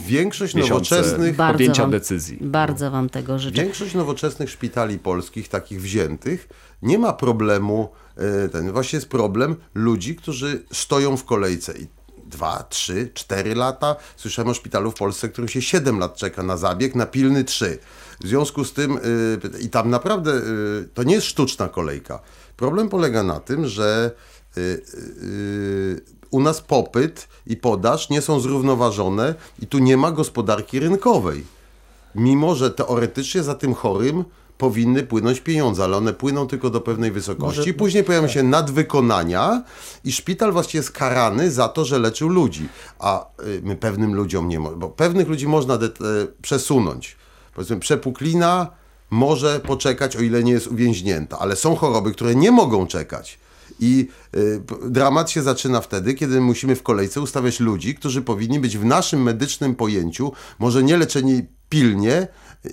Większość 0.07 0.55
nowoczesnych 0.55 1.37
Bardzo 1.37 1.53
podjęcia 1.53 1.83
wam, 1.83 1.91
decyzji. 1.91 2.39
Bardzo 2.41 2.91
wam 2.91 3.09
tego 3.09 3.39
życzę. 3.39 3.63
Większość 3.63 3.95
nowoczesnych 3.95 4.51
szpitali 4.51 4.99
polskich, 4.99 5.49
takich 5.49 5.83
wziętych, 5.83 6.49
nie 6.83 6.99
ma 6.99 7.13
problemu, 7.13 7.89
e, 8.17 8.49
ten 8.49 8.73
właśnie 8.73 8.97
jest 8.97 9.09
problem 9.09 9.57
ludzi, 9.75 10.17
którzy 10.17 10.65
stoją 10.73 11.17
w 11.17 11.25
kolejce. 11.25 11.73
I 11.79 11.87
2, 12.27 12.63
3, 12.69 13.11
4 13.15 13.55
lata. 13.55 13.97
Słyszałem 14.17 14.49
o 14.49 14.55
szpitalu 14.55 14.91
w 14.91 14.95
Polsce, 14.95 15.29
którym 15.29 15.49
się 15.49 15.63
7 15.63 15.99
lat 15.99 16.17
czeka 16.17 16.43
na 16.43 16.57
zabieg, 16.57 16.95
na 16.95 17.07
pilny 17.07 17.45
3. 17.45 17.79
W 18.21 18.29
związku 18.29 18.65
z 18.65 18.73
tym, 18.73 18.97
y, 18.97 19.61
i 19.61 19.69
tam 19.69 19.91
naprawdę 19.91 20.33
y, 20.33 20.89
to 20.95 21.03
nie 21.03 21.15
jest 21.15 21.27
sztuczna 21.27 21.69
kolejka. 21.69 22.21
Problem 22.57 22.89
polega 22.89 23.23
na 23.23 23.41
tym, 23.41 23.67
że 23.67 24.11
y, 24.59 26.01
u 26.31 26.41
nas 26.41 26.61
popyt 26.61 27.29
i 27.47 27.57
podaż 27.57 28.11
nie 28.11 28.23
są 28.23 28.41
zrównoważone 28.41 29.35
i 29.63 29.67
tu 29.67 29.79
nie 29.79 29.97
ma 29.97 30.13
gospodarki 30.13 30.81
rynkowej. 30.81 31.45
Mimo, 32.15 32.55
że 32.55 32.71
teoretycznie 32.71 33.43
za 33.43 33.55
tym 33.55 33.75
chorym 33.75 34.25
powinny 34.59 35.03
płynąć 35.03 35.41
pieniądze, 35.41 35.85
ale 35.85 35.97
one 35.97 36.13
płyną 36.13 36.47
tylko 36.47 36.71
do 36.71 36.81
pewnej 36.81 37.11
wysokości. 37.11 37.75
Później 37.75 38.05
pojawiają 38.05 38.33
się 38.33 38.43
nadwykonania 38.43 39.63
i 40.05 40.13
szpital 40.13 40.53
właściwie 40.53 40.79
jest 40.79 40.93
karany 40.93 41.51
za 41.51 41.69
to, 41.69 41.85
że 41.85 41.99
leczył 41.99 42.29
ludzi. 42.29 42.69
A 42.99 43.27
my 43.63 43.77
pewnym 43.77 44.15
ludziom 44.15 44.49
nie 44.49 44.61
możemy, 44.61 44.81
bo 44.81 44.89
pewnych 44.89 45.29
ludzi 45.29 45.49
można 45.49 45.79
przesunąć. 46.43 47.17
Powiedzmy, 47.55 47.81
przepuklina 47.81 48.71
może 49.11 49.61
poczekać, 49.61 50.17
o 50.17 50.21
ile 50.21 50.43
nie 50.43 50.53
jest 50.53 50.67
uwięźnięta, 50.67 51.39
ale 51.39 51.57
są 51.57 51.77
choroby, 51.77 52.13
które 52.13 52.35
nie 52.35 52.51
mogą 52.51 52.87
czekać. 52.87 53.39
I 53.81 54.09
y, 54.37 54.63
dramat 54.91 55.31
się 55.31 55.43
zaczyna 55.43 55.81
wtedy, 55.81 56.15
kiedy 56.15 56.41
musimy 56.41 56.77
w 56.77 56.83
kolejce 56.83 57.21
ustawiać 57.21 57.61
ludzi, 57.61 57.95
którzy 57.95 58.23
powinni 58.23 58.61
być 58.61 58.79
w 58.79 58.85
naszym 58.85 59.23
medycznym 59.23 59.75
pojęciu, 59.75 60.33
może 60.59 60.83
nie 60.83 60.97
leczeni 60.97 61.43
pilnie, 61.69 62.29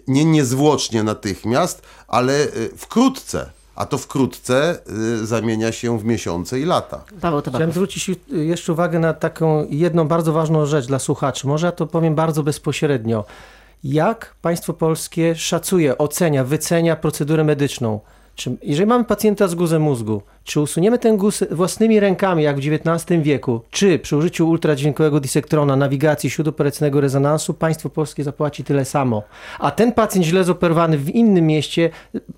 nie 0.07 0.25
niezwłocznie 0.25 1.03
natychmiast, 1.03 1.81
ale 2.07 2.43
y, 2.43 2.69
wkrótce. 2.77 3.49
A 3.75 3.85
to 3.85 3.97
wkrótce 3.97 4.79
y, 5.21 5.25
zamienia 5.25 5.71
się 5.71 5.99
w 5.99 6.05
miesiące 6.05 6.59
i 6.59 6.65
lata. 6.65 7.03
Paweł 7.21 7.41
Chciałem 7.41 7.71
zwrócić 7.71 8.09
y, 8.09 8.45
jeszcze 8.45 8.73
uwagę 8.73 8.99
na 8.99 9.13
taką 9.13 9.67
jedną 9.69 10.07
bardzo 10.07 10.33
ważną 10.33 10.65
rzecz 10.65 10.87
dla 10.87 10.99
słuchaczy. 10.99 11.47
Może 11.47 11.65
ja 11.65 11.71
to 11.71 11.87
powiem 11.87 12.15
bardzo 12.15 12.43
bezpośrednio. 12.43 13.25
Jak 13.83 14.35
państwo 14.41 14.73
polskie 14.73 15.35
szacuje, 15.35 15.97
ocenia, 15.97 16.43
wycenia 16.43 16.95
procedurę 16.95 17.43
medyczną? 17.43 17.99
Czy, 18.35 18.57
jeżeli 18.63 18.87
mamy 18.87 19.03
pacjenta 19.03 19.47
z 19.47 19.55
guzem 19.55 19.81
mózgu, 19.81 20.21
czy 20.43 20.61
usuniemy 20.61 20.99
ten 20.99 21.17
guz 21.17 21.43
własnymi 21.51 21.99
rękami, 21.99 22.43
jak 22.43 22.55
w 22.59 22.59
XIX 22.59 23.21
wieku, 23.23 23.61
czy 23.71 23.99
przy 23.99 24.17
użyciu 24.17 24.49
ultradźwiękowego 24.49 25.19
disektrona, 25.19 25.75
nawigacji 25.75 26.29
śródoperacyjnego 26.29 27.01
rezonansu, 27.01 27.53
państwo 27.53 27.89
polskie 27.89 28.23
zapłaci 28.23 28.63
tyle 28.63 28.85
samo. 28.85 29.23
A 29.59 29.71
ten 29.71 29.91
pacjent 29.91 30.25
źle 30.25 30.43
zoperowany 30.43 30.97
w 30.97 31.09
innym 31.09 31.47
mieście 31.47 31.89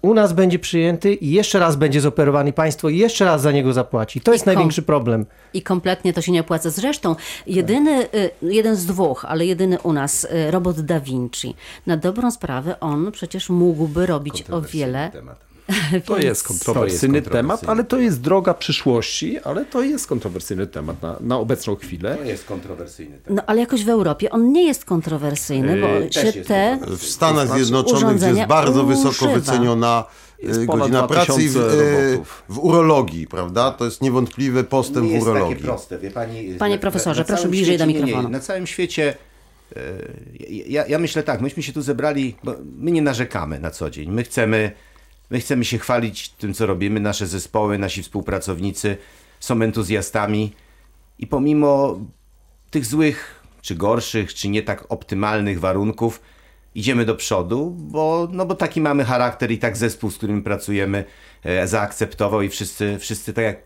u 0.02 0.14
nas 0.14 0.34
będzie 0.34 0.60
przyjęty 0.60 1.14
i 1.14 1.32
jeszcze 1.32 1.60
raz 1.60 1.76
będzie 1.76 2.02
zoperowany 2.02 2.50
i 2.50 2.54
państwo 2.54 2.90
jeszcze 2.90 3.26
raz 3.26 3.42
za 3.42 3.52
niego 3.52 3.74
zapłaci. 3.74 4.22
To 4.22 4.34
jest 4.34 4.46
kom- 4.46 4.54
największy 4.54 4.82
problem. 4.82 5.26
I 5.54 5.62
kompletnie 5.62 6.14
to 6.14 6.22
się 6.22 6.32
nie 6.32 6.42
opłaca. 6.42 6.70
Zresztą 6.70 7.16
jedyny, 7.48 8.04
y, 8.16 8.30
jeden 8.42 8.76
z 8.76 8.86
dwóch, 8.86 9.26
ale 9.26 9.46
jedyny 9.46 9.80
u 9.84 9.94
nas, 9.94 10.24
y, 10.48 10.52
robot 10.52 10.82
Da 10.82 11.00
Vinci. 11.00 11.56
Na 11.88 11.98
dobrą 11.98 12.32
sprawę 12.32 12.80
on 12.80 13.12
przecież 13.12 13.50
mógłby 13.50 14.06
robić 14.06 14.44
o 14.52 14.62
wiele. 14.62 15.10
Temat. 15.14 15.53
To 16.06 16.18
jest 16.18 16.48
kontrowersyjny 16.48 17.22
temat, 17.22 17.70
ale 17.70 17.84
to 17.84 18.00
jest 18.00 18.22
droga 18.22 18.54
przyszłości, 18.54 19.40
ale 19.40 19.66
to 19.66 19.82
jest 19.82 20.08
kontrowersyjny 20.08 20.68
temat 20.68 21.02
na, 21.02 21.18
na 21.22 21.38
obecną 21.38 21.76
chwilę. 21.76 22.16
To 22.16 22.24
jest 22.24 22.46
kontrowersyjny 22.46 23.18
temat. 23.18 23.36
No 23.38 23.44
ale 23.48 23.60
jakoś 23.62 23.86
w 23.86 23.90
Europie 23.90 24.30
on 24.30 24.52
nie 24.52 24.68
jest 24.68 24.86
kontrowersyjny, 24.86 25.82
bo 25.82 25.88
Yy, 25.88 26.12
się 26.14 26.34
te... 26.34 26.80
W 26.88 27.04
Stanach 27.04 27.50
Zjednoczonych, 27.58 28.22
jest 28.22 28.48
bardzo 28.48 28.84
wysoko 28.84 29.10
używa. 29.10 29.34
wyceniona 29.34 30.06
Jest 30.44 30.60
y, 30.60 30.66
ponad 30.66 30.80
godzina 30.80 31.08
pracy 31.08 31.44
i 31.44 31.48
w, 31.50 31.54
2000 31.54 31.84
y, 31.84 32.02
robotów. 32.06 32.44
w 32.50 32.60
urologii, 32.60 33.28
prawda? 33.28 33.72
To 33.72 33.86
jest 33.86 34.02
niewątpliwy 34.02 34.64
postęp 34.64 35.06
nie 35.06 35.12
w 35.12 35.14
jest 35.14 35.28
urologii. 35.28 35.56
takie 35.56 35.66
proste, 35.66 36.00
wie 36.00 36.12
pani. 36.12 36.56
Panie 36.60 36.78
profesorze, 36.80 37.26
proszę 37.26 37.42
całym 37.42 37.52
bliżej 37.52 37.78
do 37.78 37.86
mikrofonu. 37.88 38.22
Nie, 38.24 38.30
na 38.30 38.40
całym 38.40 38.68
świecie, 38.68 39.16
e, 39.76 39.80
ja, 40.68 40.86
ja 40.88 41.00
myślę 41.00 41.24
tak, 41.24 41.42
myśmy 41.42 41.64
się 41.64 41.74
tu 41.74 41.82
zebrali, 41.82 42.36
bo 42.44 42.54
my 42.80 42.92
nie 42.92 43.02
narzekamy 43.02 43.60
na 43.60 43.72
co 43.72 43.90
dzień. 43.90 44.12
My 44.12 44.24
chcemy, 44.24 44.72
my 45.30 45.40
chcemy 45.40 45.66
się 45.66 45.78
chwalić 45.78 46.30
tym, 46.30 46.54
co 46.54 46.66
robimy. 46.66 47.00
Nasze 47.00 47.28
zespoły, 47.28 47.78
nasi 47.78 48.04
współpracownicy 48.04 48.98
są 49.40 49.62
entuzjastami 49.62 50.54
i 51.20 51.28
pomimo 51.28 52.00
tych 52.70 52.86
złych, 52.86 53.44
czy 53.62 53.76
gorszych, 53.76 54.34
czy 54.34 54.50
nie 54.50 54.64
tak 54.64 54.86
optymalnych 54.90 55.60
warunków, 55.60 56.22
idziemy 56.76 57.06
do 57.06 57.16
przodu, 57.16 57.76
bo, 57.78 58.28
no 58.32 58.46
bo 58.46 58.56
taki 58.56 58.82
mamy 58.82 59.04
charakter 59.04 59.52
i 59.52 59.58
tak 59.58 59.78
zespół, 59.78 60.12
z 60.12 60.18
którym 60.18 60.44
pracujemy, 60.44 61.04
e, 61.44 61.68
zaakceptował 61.68 62.42
i 62.42 62.50
wszyscy, 62.50 63.00
wszyscy, 63.00 63.34
tak 63.34 63.46
jak 63.46 63.58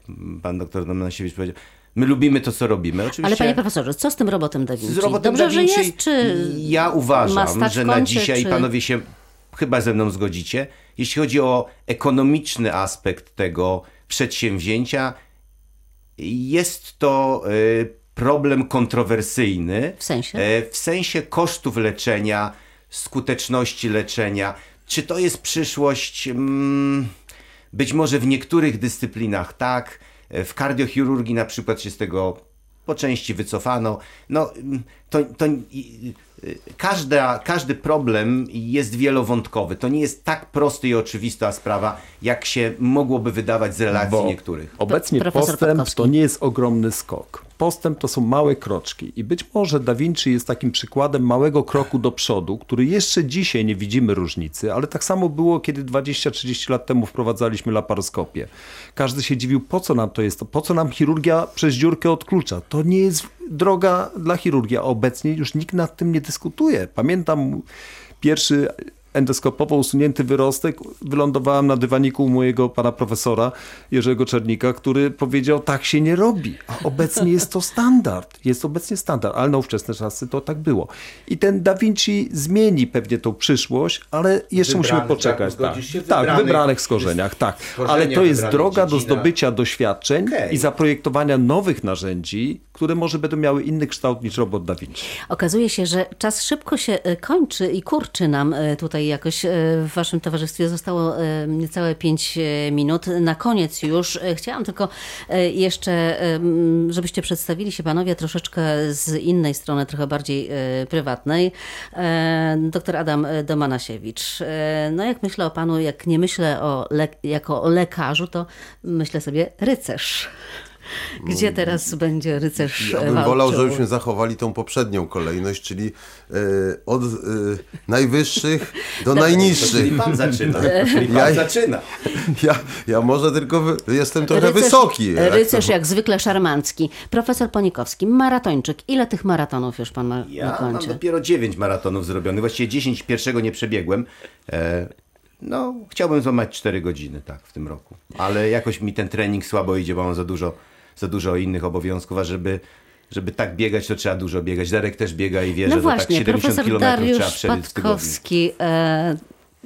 pan 0.43 0.57
doktor 0.57 0.85
Domanasiewicz 0.85 1.33
powiedział, 1.33 1.55
my 1.95 2.05
lubimy 2.05 2.41
to, 2.41 2.51
co 2.51 2.67
robimy. 2.67 3.03
Oczywiście 3.03 3.25
Ale 3.25 3.37
panie 3.37 3.53
profesorze, 3.53 3.93
co 3.93 4.11
z 4.11 4.15
tym 4.15 4.29
robotem 4.29 4.65
Da 4.65 4.77
Vinci? 4.77 4.93
z 4.93 4.97
robotem 4.97 5.35
Dobrze, 5.35 5.43
Da 5.43 5.49
Vinci, 5.49 5.75
że 5.75 5.81
jest, 5.83 5.97
czy 5.97 6.45
Ja 6.57 6.89
uważam, 6.89 7.69
że 7.69 7.85
na 7.85 8.01
dzisiaj 8.01 8.43
czy... 8.43 8.49
panowie 8.49 8.81
się 8.81 9.01
chyba 9.55 9.81
ze 9.81 9.93
mną 9.93 10.09
zgodzicie. 10.09 10.67
Jeśli 10.97 11.19
chodzi 11.21 11.39
o 11.39 11.65
ekonomiczny 11.87 12.73
aspekt 12.75 13.35
tego 13.35 13.81
przedsięwzięcia, 14.07 15.13
jest 16.17 16.99
to 16.99 17.43
y, 17.51 17.93
problem 18.15 18.67
kontrowersyjny. 18.67 19.93
W 19.97 20.03
sensie? 20.03 20.39
E, 20.39 20.61
W 20.69 20.77
sensie 20.77 21.21
kosztów 21.21 21.77
leczenia, 21.77 22.51
skuteczności 22.89 23.89
leczenia. 23.89 24.53
Czy 24.85 25.03
to 25.03 25.19
jest 25.19 25.37
przyszłość? 25.41 26.27
Mm, 26.27 27.07
Być 27.73 27.93
może 27.93 28.19
w 28.19 28.27
niektórych 28.27 28.79
dyscyplinach 28.79 29.53
tak. 29.53 29.99
E, 30.29 30.43
W 30.43 30.53
kardiochirurgii 30.53 31.33
na 31.33 31.45
przykład 31.45 31.81
się 31.81 31.91
z 31.91 31.97
tego 31.97 32.46
po 32.87 32.95
części 32.95 33.33
wycofano. 33.33 33.97
No, 34.29 34.53
mm, 34.53 34.83
to, 35.09 35.19
to 35.37 35.45
każda, 36.77 37.39
każdy 37.39 37.75
problem 37.75 38.47
jest 38.49 38.95
wielowątkowy. 38.95 39.75
To 39.75 39.87
nie 39.87 39.99
jest 39.99 40.23
tak 40.23 40.45
prosty 40.45 40.87
i 40.87 40.95
oczywista 40.95 41.51
sprawa, 41.51 42.01
jak 42.21 42.45
się 42.45 42.73
mogłoby 42.79 43.31
wydawać 43.31 43.75
z 43.75 43.81
relacji 43.81 44.11
Bo 44.11 44.25
niektórych. 44.25 44.75
Obecnie 44.77 45.21
postęp 45.21 45.59
Patkowski. 45.59 45.95
to 45.95 46.07
nie 46.07 46.19
jest 46.19 46.43
ogromny 46.43 46.91
skok. 46.91 47.46
Postęp 47.57 47.99
to 47.99 48.07
są 48.07 48.21
małe 48.21 48.55
kroczki 48.55 49.13
i 49.15 49.23
być 49.23 49.45
może 49.53 49.79
Da 49.79 49.95
Vinci 49.95 50.31
jest 50.31 50.47
takim 50.47 50.71
przykładem 50.71 51.25
małego 51.25 51.63
kroku 51.63 51.99
do 51.99 52.11
przodu, 52.11 52.57
który 52.57 52.85
jeszcze 52.85 53.25
dzisiaj 53.25 53.65
nie 53.65 53.75
widzimy 53.75 54.13
różnicy, 54.13 54.73
ale 54.73 54.87
tak 54.87 55.03
samo 55.03 55.29
było, 55.29 55.59
kiedy 55.59 55.83
20-30 55.83 56.69
lat 56.69 56.85
temu 56.85 57.05
wprowadzaliśmy 57.05 57.71
laparoskopię. 57.71 58.47
Każdy 58.95 59.23
się 59.23 59.37
dziwił, 59.37 59.59
po 59.59 59.79
co 59.79 59.95
nam 59.95 60.09
to 60.09 60.21
jest, 60.21 60.39
po 60.51 60.61
co 60.61 60.73
nam 60.73 60.91
chirurgia 60.91 61.47
przez 61.55 61.75
dziurkę 61.75 62.11
odklucza. 62.11 62.61
To 62.61 62.83
nie 62.83 62.99
jest 62.99 63.27
droga 63.49 64.09
dla 64.17 64.37
chirurgii, 64.37 64.77
a 64.77 64.81
obecnie 64.81 65.33
już 65.33 65.55
nikt 65.55 65.73
nad 65.73 65.97
tym 65.97 66.11
nie 66.11 66.21
dyskutuje. 66.21 66.87
Pamiętam 66.95 67.61
pierwszy 68.21 68.67
endoskopowo 69.17 69.75
usunięty 69.75 70.23
wyrostek, 70.23 70.77
wylądowałem 71.01 71.67
na 71.67 71.77
dywaniku 71.77 72.23
u 72.25 72.29
mojego 72.29 72.69
pana 72.69 72.91
profesora 72.91 73.51
Jerzego 73.91 74.25
Czernika, 74.25 74.73
który 74.73 75.11
powiedział, 75.11 75.59
tak 75.59 75.85
się 75.85 76.01
nie 76.01 76.15
robi. 76.15 76.57
A 76.67 76.73
obecnie 76.83 77.31
jest 77.31 77.51
to 77.51 77.61
standard. 77.61 78.45
Jest 78.45 78.65
obecnie 78.65 78.97
standard, 78.97 79.35
ale 79.37 79.49
na 79.49 79.57
ówczesne 79.57 79.93
czasy 79.93 80.27
to 80.27 80.41
tak 80.41 80.57
było. 80.57 80.87
I 81.27 81.37
ten 81.37 81.63
Da 81.63 81.75
Vinci 81.75 82.29
zmieni 82.33 82.87
pewnie 82.87 83.17
tą 83.17 83.33
przyszłość, 83.33 84.01
ale 84.11 84.41
jeszcze 84.51 84.77
musimy 84.77 84.99
Wybranych, 84.99 85.17
poczekać. 85.17 85.55
tak, 85.55 85.75
Tak, 85.75 85.83
się? 85.83 86.01
tak 86.01 86.19
Wybranych- 86.19 86.45
wybranych 86.45 86.81
skorzeniach, 86.81 87.35
tak. 87.35 87.57
Ale 87.87 88.07
to 88.07 88.23
jest 88.23 88.41
wybranych 88.41 88.51
droga 88.51 88.85
do 88.85 88.99
zdobycia 88.99 89.51
doświadczeń 89.51 90.25
Okej. 90.27 90.53
i 90.53 90.57
zaprojektowania 90.57 91.37
nowych 91.37 91.83
narzędzi, 91.83 92.61
które 92.73 92.95
może 92.95 93.19
będą 93.19 93.37
miały 93.37 93.63
inny 93.63 93.87
kształt 93.87 94.23
niż 94.23 94.37
robot 94.37 94.65
Da 94.65 94.75
Vinci. 94.75 95.05
Okazuje 95.29 95.69
się, 95.69 95.85
że 95.85 96.05
czas 96.17 96.43
szybko 96.43 96.77
się 96.77 96.99
e, 97.03 97.15
kończy 97.15 97.67
i 97.67 97.81
kurczy 97.81 98.27
nam 98.27 98.53
e, 98.53 98.75
tutaj 98.75 99.06
jakoś 99.07 99.45
e, 99.45 99.49
w 99.51 99.91
waszym 99.95 100.19
towarzystwie. 100.21 100.69
Zostało 100.69 101.23
e, 101.23 101.47
niecałe 101.47 101.95
5 101.95 102.39
minut. 102.71 103.07
Na 103.07 103.35
koniec 103.35 103.83
już 103.83 104.15
e, 104.15 104.35
chciałam 104.35 104.63
tylko 104.63 104.89
e, 105.29 105.49
jeszcze, 105.49 105.91
e, 106.21 106.39
żebyście 106.89 107.21
przedstawili 107.21 107.71
się 107.71 107.83
panowie 107.83 108.15
troszeczkę 108.15 108.61
z 108.93 109.15
innej 109.15 109.53
strony, 109.53 109.85
trochę 109.85 110.07
bardziej 110.07 110.49
e, 110.51 110.85
prywatnej. 110.89 111.51
E, 111.93 112.57
Doktor 112.59 112.95
Adam 112.95 113.25
e, 113.25 113.43
Domanasiewicz. 113.43 114.41
E, 114.41 114.91
No 114.91 115.05
jak 115.05 115.23
myślę 115.23 115.45
o 115.45 115.51
panu, 115.51 115.79
jak 115.79 116.07
nie 116.07 116.19
myślę 116.19 116.61
o 116.61 116.89
jako 117.23 117.63
o 117.63 117.69
lekarzu, 117.69 118.27
to 118.27 118.45
myślę 118.83 119.21
sobie 119.21 119.51
rycerz. 119.59 120.29
Gdzie 121.25 121.51
teraz 121.51 121.95
będzie 121.95 122.39
rycerz 122.39 122.89
Ja 122.91 122.99
e, 122.99 123.05
bym 123.05 123.13
walczył? 123.13 123.31
wolał, 123.31 123.51
żebyśmy 123.53 123.87
zachowali 123.87 124.35
tą 124.35 124.53
poprzednią 124.53 125.07
kolejność, 125.07 125.61
czyli 125.63 125.91
e, 126.31 126.33
od 126.85 127.03
e, 127.03 127.07
najwyższych 127.87 128.73
do 129.05 129.11
Czyli 129.11 129.21
najniższych. 129.21 129.97
pan 129.97 130.15
zaczyna. 130.15 130.59
Czyli 130.93 131.07
pan 131.07 131.15
Ja- 131.17 131.33
zaczyna. 131.33 131.81
Ja, 132.43 132.59
ja 132.87 133.01
może 133.01 133.31
tylko 133.31 133.61
wy, 133.61 133.77
jestem 133.87 134.25
trochę 134.25 134.47
Rycerz- 134.51 134.53
wysoki. 134.53 135.15
Rycerz 135.15 135.67
jak 135.67 135.85
zwykle 135.85 136.19
szarmancki. 136.19 136.89
Profesor 137.09 137.51
Ponikowski, 137.51 138.07
maratończyk. 138.07 138.77
Ile 138.89 139.07
tych 139.07 139.25
maratonów 139.25 139.79
już 139.79 139.91
pan 139.91 140.07
ma 140.07 140.19
na 140.19 140.25
Ja 140.29 140.57
mam 140.61 140.85
dopiero 140.87 141.21
9 141.21 141.57
maratonów 141.57 142.05
zrobionych, 142.05 142.39
właściwie 142.39 142.67
10 142.69 143.03
pierwszego 143.03 143.39
nie 143.39 143.51
przebiegłem. 143.51 144.05
E, 144.53 144.87
no, 145.41 145.73
chciałbym 145.89 146.21
złamać 146.21 146.57
4 146.57 146.81
godziny, 146.81 147.21
tak, 147.25 147.41
w 147.47 147.53
tym 147.53 147.67
roku. 147.67 147.95
Ale 148.17 148.49
jakoś 148.49 148.81
mi 148.81 148.93
ten 148.93 149.09
trening 149.09 149.45
słabo 149.45 149.77
idzie, 149.77 149.95
bo 149.95 150.03
mam 150.03 150.15
za 150.15 150.23
dużo, 150.25 150.53
za 150.97 151.07
dużo 151.07 151.35
innych 151.35 151.63
obowiązków, 151.63 152.17
a 152.17 152.23
żeby, 152.23 152.59
żeby 153.11 153.31
tak 153.31 153.55
biegać, 153.55 153.87
to 153.87 153.95
trzeba 153.95 154.15
dużo 154.15 154.43
biegać. 154.43 154.71
Darek 154.71 154.95
też 154.95 155.13
biega 155.13 155.43
i 155.43 155.53
wie, 155.53 155.67
No 155.67 155.69
że 155.69 155.75
tak 155.75 155.83
właśnie, 155.83 156.17
70 156.17 156.55
profesor 156.55 156.79
km 156.79 157.13
trzeba 157.13 157.29
przebyć 157.29 157.65
w 157.67 157.73
tygodniu. 157.73 157.97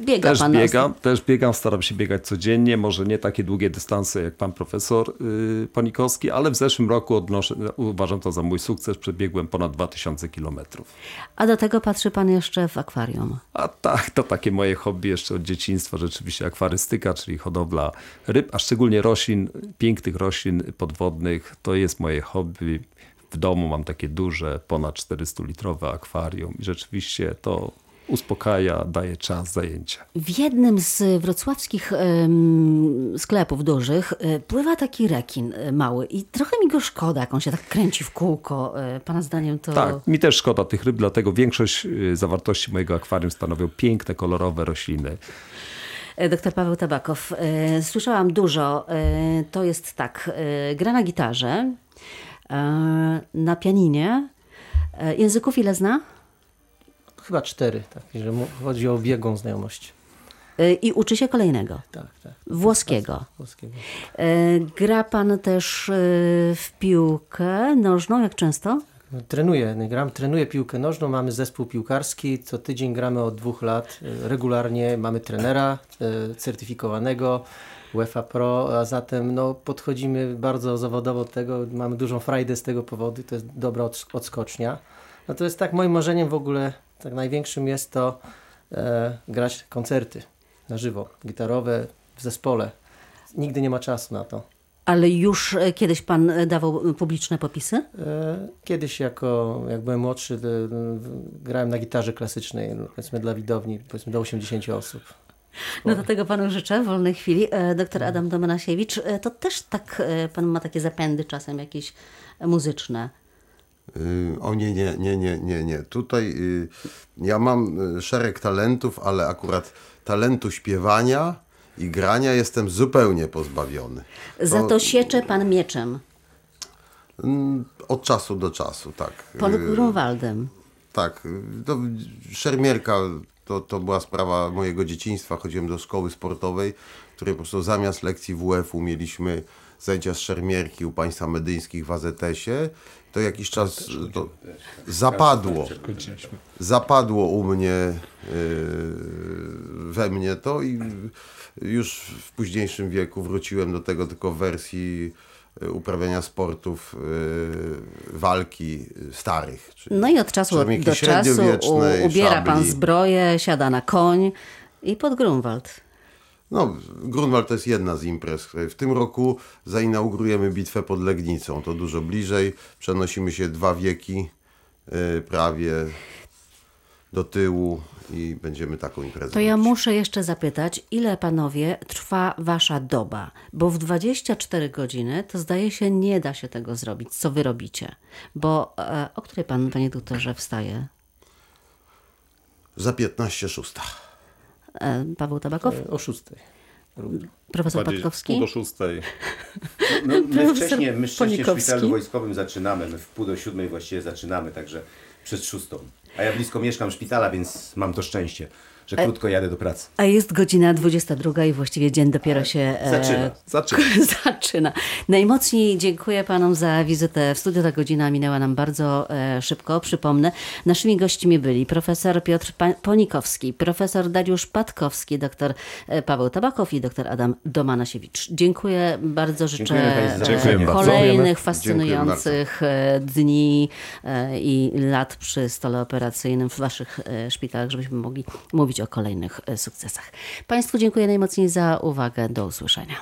Biega 0.02 0.30
Też 0.30 0.40
pan. 0.40 0.52
biegam, 0.52 0.94
też 0.94 1.22
biegam, 1.22 1.54
staram 1.54 1.82
się 1.82 1.96
biegać 1.96 2.28
codziennie, 2.28 2.78
może 2.78 3.06
nie 3.06 3.18
takie 3.18 3.44
długie 3.44 3.70
dystanse 3.70 4.24
jak 4.24 4.36
pan 4.36 4.54
profesor 4.54 5.14
yy, 5.20 5.68
Panikowski, 5.74 6.32
ale 6.32 6.52
w 6.52 6.56
zeszłym 6.56 6.90
roku 6.90 7.16
odnoszę, 7.16 7.56
uważam 7.78 8.20
to 8.20 8.32
za 8.32 8.44
mój 8.44 8.60
sukces, 8.60 8.98
przebiegłem 8.98 9.48
ponad 9.48 9.72
2000 9.72 10.30
kilometrów. 10.30 10.94
A 11.36 11.48
do 11.48 11.58
tego 11.58 11.82
patrzy 11.82 12.12
pan 12.12 12.30
jeszcze 12.30 12.68
w 12.68 12.78
akwarium. 12.78 13.38
A 13.54 13.68
tak, 13.68 14.10
to 14.10 14.24
takie 14.24 14.52
moje 14.52 14.76
hobby 14.76 15.10
jeszcze 15.10 15.36
od 15.36 15.42
dzieciństwa, 15.42 15.98
rzeczywiście 15.98 16.46
akwarystyka, 16.46 17.14
czyli 17.14 17.38
hodowla 17.38 17.92
ryb, 18.28 18.56
a 18.56 18.60
szczególnie 18.60 19.02
roślin, 19.02 19.50
pięknych 19.78 20.16
roślin 20.16 20.64
podwodnych, 20.78 21.56
to 21.62 21.76
jest 21.76 22.00
moje 22.00 22.22
hobby. 22.22 22.80
W 23.32 23.38
domu 23.38 23.68
mam 23.68 23.84
takie 23.84 24.10
duże, 24.10 24.60
ponad 24.68 24.96
400-litrowe 24.96 25.94
akwarium 25.94 26.54
i 26.60 26.64
rzeczywiście 26.64 27.36
to 27.42 27.72
uspokaja, 28.08 28.86
daje 28.86 29.18
czas, 29.18 29.54
zajęcia. 29.54 30.06
W 30.16 30.40
jednym 30.40 30.80
z 30.80 31.22
wrocławskich 31.22 31.94
em, 31.94 33.14
sklepów 33.18 33.64
dużych 33.64 34.14
e, 34.20 34.40
pływa 34.40 34.76
taki 34.76 35.08
rekin 35.08 35.54
e, 35.54 35.72
mały 35.72 36.06
i 36.06 36.24
trochę 36.24 36.52
mi 36.64 36.68
go 36.68 36.80
szkoda, 36.80 37.22
jak 37.22 37.34
on 37.34 37.40
się 37.42 37.52
tak 37.52 37.68
kręci 37.68 38.04
w 38.04 38.12
kółko. 38.12 38.84
E, 38.84 39.00
Pana 39.00 39.22
zdaniem 39.22 39.60
to... 39.60 39.74
Tak, 39.74 40.08
mi 40.08 40.20
też 40.20 40.36
szkoda 40.36 40.66
tych 40.66 40.84
ryb, 40.84 40.96
dlatego 40.96 41.34
większość 41.34 41.86
y, 41.86 42.16
zawartości 42.16 42.72
mojego 42.72 42.96
akwarium 42.96 43.32
stanowią 43.32 43.68
piękne, 43.78 44.16
kolorowe 44.16 44.66
rośliny. 44.66 45.18
Doktor 46.30 46.54
Paweł 46.54 46.76
Tabakow, 46.76 47.34
słyszałam 47.82 48.34
dużo. 48.34 48.86
To 49.52 49.64
jest 49.64 49.94
tak, 49.94 50.32
gra 50.76 50.94
na 50.94 51.04
gitarze, 51.04 51.74
na 53.34 53.56
pianinie. 53.56 54.30
Języków 55.18 55.58
ile 55.58 55.76
zna? 55.76 56.00
Chyba 57.24 57.42
cztery, 57.42 57.84
tak, 57.94 58.04
że 58.16 58.32
chodzi 58.64 58.88
o 58.88 58.98
biegłą 58.98 59.38
znajomość. 59.38 59.94
E, 60.60 60.74
I 60.74 60.92
uczy 60.92 61.18
się 61.18 61.28
kolejnego, 61.28 61.82
Tak, 61.92 62.06
tak. 62.24 62.34
włoskiego. 62.48 63.26
Włoskiego. 63.38 63.74
E, 64.18 64.26
Gra 64.60 65.04
pan 65.04 65.40
też 65.40 65.90
e, 65.90 65.94
w 66.56 66.72
piłkę 66.80 67.76
nożną, 67.76 68.22
jak 68.22 68.36
często? 68.36 68.82
No, 69.12 69.20
Trenuję, 69.28 69.76
gram, 69.90 70.12
trenuję 70.12 70.46
piłkę 70.46 70.80
nożną, 70.80 71.08
mamy 71.10 71.32
zespół 71.32 71.66
piłkarski, 71.66 72.40
co 72.44 72.58
tydzień 72.58 72.94
gramy 72.94 73.22
od 73.24 73.36
dwóch 73.36 73.62
lat, 73.62 74.00
regularnie 74.24 74.98
mamy 74.98 75.20
trenera 75.20 75.78
certyfikowanego, 76.38 77.44
UEFA 77.94 78.24
Pro, 78.24 78.80
a 78.80 78.86
zatem 78.86 79.36
no, 79.36 79.54
podchodzimy 79.54 80.36
bardzo 80.36 80.78
zawodowo 80.78 81.26
do 81.26 81.32
tego, 81.32 81.60
mamy 81.72 81.96
dużą 81.98 82.20
frajdę 82.20 82.56
z 82.56 82.64
tego 82.64 82.84
powodu, 82.84 83.24
to 83.24 83.36
jest 83.36 83.48
dobra 83.56 83.86
odsk- 83.86 84.10
odskocznia. 84.14 84.78
No 85.28 85.36
to 85.36 85.44
jest 85.44 85.60
tak, 85.60 85.74
moim 85.74 85.92
marzeniem 85.92 86.30
w 86.30 86.34
ogóle, 86.34 86.74
tak 87.00 87.14
największym 87.14 87.68
jest 87.68 87.92
to 87.92 88.20
e, 88.72 89.18
grać 89.28 89.66
koncerty 89.70 90.24
na 90.70 90.78
żywo, 90.78 91.10
gitarowe, 91.28 91.88
w 92.16 92.22
zespole. 92.22 92.72
Nigdy 93.38 93.62
nie 93.62 93.70
ma 93.70 93.80
czasu 93.80 94.14
na 94.14 94.24
to. 94.24 94.44
Ale 94.86 95.10
już 95.10 95.54
e, 95.54 95.74
kiedyś 95.74 96.02
pan 96.02 96.30
e, 96.30 96.46
dawał 96.46 96.94
publiczne 96.94 97.38
popisy? 97.38 97.76
E, 98.00 98.48
Kiedyś 98.64 99.00
jako, 99.00 99.62
jak 99.70 99.82
byłem 99.82 100.00
młodszy, 100.00 100.40
grałem 101.44 101.70
na 101.70 101.78
gitarze 101.78 102.14
klasycznej, 102.14 102.76
powiedzmy 102.96 103.20
dla 103.20 103.34
widowni, 103.34 103.80
powiedzmy 103.80 104.12
do 104.12 104.20
80 104.20 104.70
osób. 104.70 105.02
No 105.86 105.96
do 105.96 106.04
tego 106.04 106.26
panu 106.26 106.50
życzę 106.50 106.84
wolnej 106.84 107.14
chwili. 107.14 107.48
E, 107.52 107.76
Doktor 107.76 108.04
Adam 108.04 108.30
Domanasiewicz, 108.30 108.98
e, 108.98 109.20
to 109.20 109.30
też 109.30 109.62
tak 109.62 110.02
e, 110.06 110.30
pan 110.30 110.46
ma 110.46 110.60
takie 110.60 110.82
zapędy 110.82 111.26
czasem 111.26 111.60
jakieś 111.60 111.94
muzyczne. 112.42 113.10
Y, 113.98 114.38
O 114.42 114.54
nie, 114.54 114.74
nie, 114.74 114.96
nie, 114.98 115.18
nie, 115.18 115.40
nie, 115.40 115.64
nie. 115.64 115.78
Tutaj 115.80 116.34
y, 116.38 116.68
ja 117.18 117.40
mam 117.40 117.80
y, 117.98 118.02
szereg 118.02 118.40
talentów, 118.40 119.00
ale 119.00 119.28
akurat 119.28 119.74
talentu 120.06 120.52
śpiewania 120.52 121.36
i 121.78 121.90
grania 121.90 122.34
jestem 122.34 122.70
zupełnie 122.70 123.28
pozbawiony. 123.28 124.04
Za 124.40 124.64
to 124.68 124.80
siecze 124.80 125.22
pan 125.22 125.50
mieczem 125.50 126.00
Mm, 127.24 127.66
Od 127.88 128.04
czasu 128.04 128.36
do 128.36 128.52
czasu, 128.52 128.92
tak. 128.92 129.14
pod 129.40 129.52
Grunwaldem. 129.56 130.48
Tak, 130.94 131.28
to 131.66 131.78
szermierka 132.32 132.98
to, 133.46 133.62
to 133.62 133.80
była 133.80 134.00
sprawa 134.00 134.50
mojego 134.50 134.86
dzieciństwa. 134.86 135.38
Chodziłem 135.38 135.68
do 135.68 135.78
szkoły 135.78 136.12
sportowej, 136.12 136.74
której 137.16 137.34
po 137.34 137.38
prostu 137.38 137.62
zamiast 137.62 138.04
lekcji 138.04 138.36
WF-u 138.36 138.82
mieliśmy 138.82 139.44
zajęcia 139.80 140.14
z 140.14 140.18
szermierki 140.20 140.86
u 140.86 140.92
państwa 140.92 141.28
medyńskich 141.28 141.86
w 141.86 141.92
AZS-ie. 141.92 142.70
To 143.12 143.20
jakiś 143.20 143.50
czas 143.50 143.90
y, 143.90 144.12
to 144.14 144.30
zapadło. 144.88 145.68
Zapadło 146.60 147.26
u 147.28 147.44
mnie, 147.44 147.70
y, 147.72 147.94
we 149.74 150.10
mnie 150.10 150.36
to 150.36 150.62
i 150.62 150.80
już 151.62 151.94
w 152.22 152.32
późniejszym 152.32 152.90
wieku 152.90 153.22
wróciłem 153.24 153.72
do 153.72 153.80
tego 153.80 154.08
tylko 154.08 154.32
w 154.32 154.38
wersji 154.38 155.14
y, 155.64 155.72
uprawiania 155.72 156.22
sportów, 156.22 156.96
walki 158.14 158.86
starych. 159.12 159.72
czyli 159.76 159.96
No 159.96 160.10
i 160.10 160.20
od 160.20 160.32
czasu 160.32 160.56
do 160.66 160.96
czasu 160.96 161.42
ubiera 162.06 162.42
pan 162.42 162.56
szabli. 162.56 162.72
zbroję, 162.72 163.40
siada 163.40 163.70
na 163.70 163.82
koń 163.82 164.32
i 164.84 164.96
pod 164.96 165.16
Grunwald. 165.16 165.82
No, 166.52 166.76
Grunwald 167.04 167.48
to 167.48 167.54
jest 167.54 167.68
jedna 167.68 167.96
z 167.96 168.04
imprez. 168.04 168.48
W 168.70 168.74
tym 168.74 168.92
roku 168.92 169.38
zainaugurujemy 169.66 170.52
bitwę 170.52 170.84
pod 170.84 171.00
Legnicą. 171.00 171.62
To 171.62 171.74
dużo 171.74 172.02
bliżej. 172.02 172.54
Przenosimy 172.80 173.32
się 173.32 173.50
dwa 173.50 173.76
wieki 173.76 174.30
y, 175.18 175.22
prawie 175.22 175.74
do 177.14 177.24
tyłu 177.24 177.82
i 178.14 178.38
będziemy 178.42 178.78
taką 178.78 179.04
imprezę 179.04 179.34
To 179.34 179.40
ja 179.40 179.58
muszę 179.58 179.94
jeszcze 179.94 180.24
zapytać, 180.24 180.84
ile 180.92 181.18
panowie 181.18 181.78
trwa 181.88 182.36
wasza 182.38 182.80
doba? 182.80 183.32
Bo 183.54 183.70
w 183.70 183.78
24 183.78 184.70
godziny 184.70 185.24
to 185.24 185.40
zdaje 185.40 185.72
się 185.72 185.92
nie 185.92 186.20
da 186.20 186.34
się 186.34 186.48
tego 186.48 186.76
zrobić, 186.76 187.10
co 187.10 187.32
wy 187.32 187.44
robicie. 187.44 187.96
Bo 188.36 188.74
e, 188.78 189.10
o 189.16 189.22
której 189.22 189.46
pan, 189.46 189.72
panie 189.72 189.90
doktorze, 189.90 190.34
wstaje? 190.34 190.88
Za 192.76 192.94
15 192.94 193.50
szósta. 193.50 193.82
E, 193.82 194.11
Paweł 195.18 195.40
Tabakow? 195.40 195.76
E, 195.76 195.88
O 195.90 195.98
szóstej. 195.98 196.38
Profesor 197.52 197.86
Patkowski? 197.86 198.34
Pół 198.34 198.42
do 198.42 198.48
szóstej. 198.48 199.02
No, 200.06 200.14
my 200.30 200.56
wcześniej, 200.56 200.92
my 200.94 201.08
wcześniej 201.08 201.44
w 201.44 201.60
szpitalu 201.60 201.90
wojskowym 201.90 202.34
zaczynamy, 202.34 202.88
my 202.88 202.98
w 202.98 203.08
pół 203.08 203.26
do 203.26 203.38
siódmej 203.38 203.70
właściwie 203.70 204.02
zaczynamy, 204.02 204.52
także 204.52 204.82
przed 205.24 205.46
szóstą. 205.46 205.80
A 206.18 206.24
ja 206.24 206.34
blisko 206.34 206.60
mieszkam 206.60 206.92
szpitala, 206.92 207.30
więc 207.30 207.76
mam 207.76 207.94
to 207.94 208.02
szczęście, 208.02 208.48
że 208.88 208.96
krótko 208.96 209.28
jadę 209.28 209.50
do 209.50 209.58
pracy. 209.58 209.88
A 209.98 210.04
jest 210.04 210.34
godzina 210.34 210.74
22 210.74 211.46
i 211.46 211.54
właściwie 211.54 211.92
dzień 211.92 212.12
dopiero 212.12 212.44
się 212.44 212.60
e, 212.60 212.90
Zaczyna. 212.92 213.32
Zaczyna. 213.46 213.82
zaczyna. 214.24 214.74
Najmocniej 215.10 215.78
dziękuję 215.78 216.24
panom 216.24 216.56
za 216.56 216.84
wizytę 216.84 217.36
w 217.36 217.38
studiu. 217.38 217.64
Ta 217.64 217.72
godzina 217.72 218.12
minęła 218.12 218.40
nam 218.40 218.56
bardzo 218.56 219.10
e, 219.10 219.42
szybko. 219.42 219.80
Przypomnę, 219.80 220.32
naszymi 220.66 220.98
gośćmi 220.98 221.40
byli 221.40 221.66
profesor 221.66 222.24
Piotr 222.24 222.54
pa- 222.58 222.74
Ponikowski, 222.74 223.54
profesor 223.54 224.10
Dariusz 224.10 224.48
Patkowski, 224.48 225.20
doktor 225.20 225.54
e, 225.88 226.02
Paweł 226.02 226.30
Tabakow 226.30 226.74
i 226.74 226.82
doktor 226.82 227.08
Adam 227.08 227.36
Domanasiewicz. 227.46 228.32
Dziękuję 228.32 228.98
bardzo. 229.02 229.48
Życzę 229.48 229.64
Dziękujemy 230.26 230.64
e, 230.64 230.74
kolejnych 230.74 231.02
Dziękujemy 231.02 231.36
fascynujących 231.36 232.62
dni 233.02 233.70
e, 234.04 234.40
i 234.40 234.72
lat 234.76 235.16
przy 235.16 235.50
stole 235.50 235.82
operacyjnym 235.82 236.50
w 236.50 236.58
waszych 236.58 237.00
e, 237.06 237.32
szpitalach, 237.32 237.70
żebyśmy 237.70 237.98
mogli 237.98 238.24
mówić 238.54 238.81
o 238.82 238.88
kolejnych 238.88 239.42
e, 239.46 239.58
sukcesach. 239.58 240.12
Państwu 240.48 240.78
dziękuję 240.78 241.08
najmocniej 241.08 241.50
za 241.50 241.78
uwagę. 241.78 242.30
Do 242.30 242.46
usłyszenia. 242.46 242.96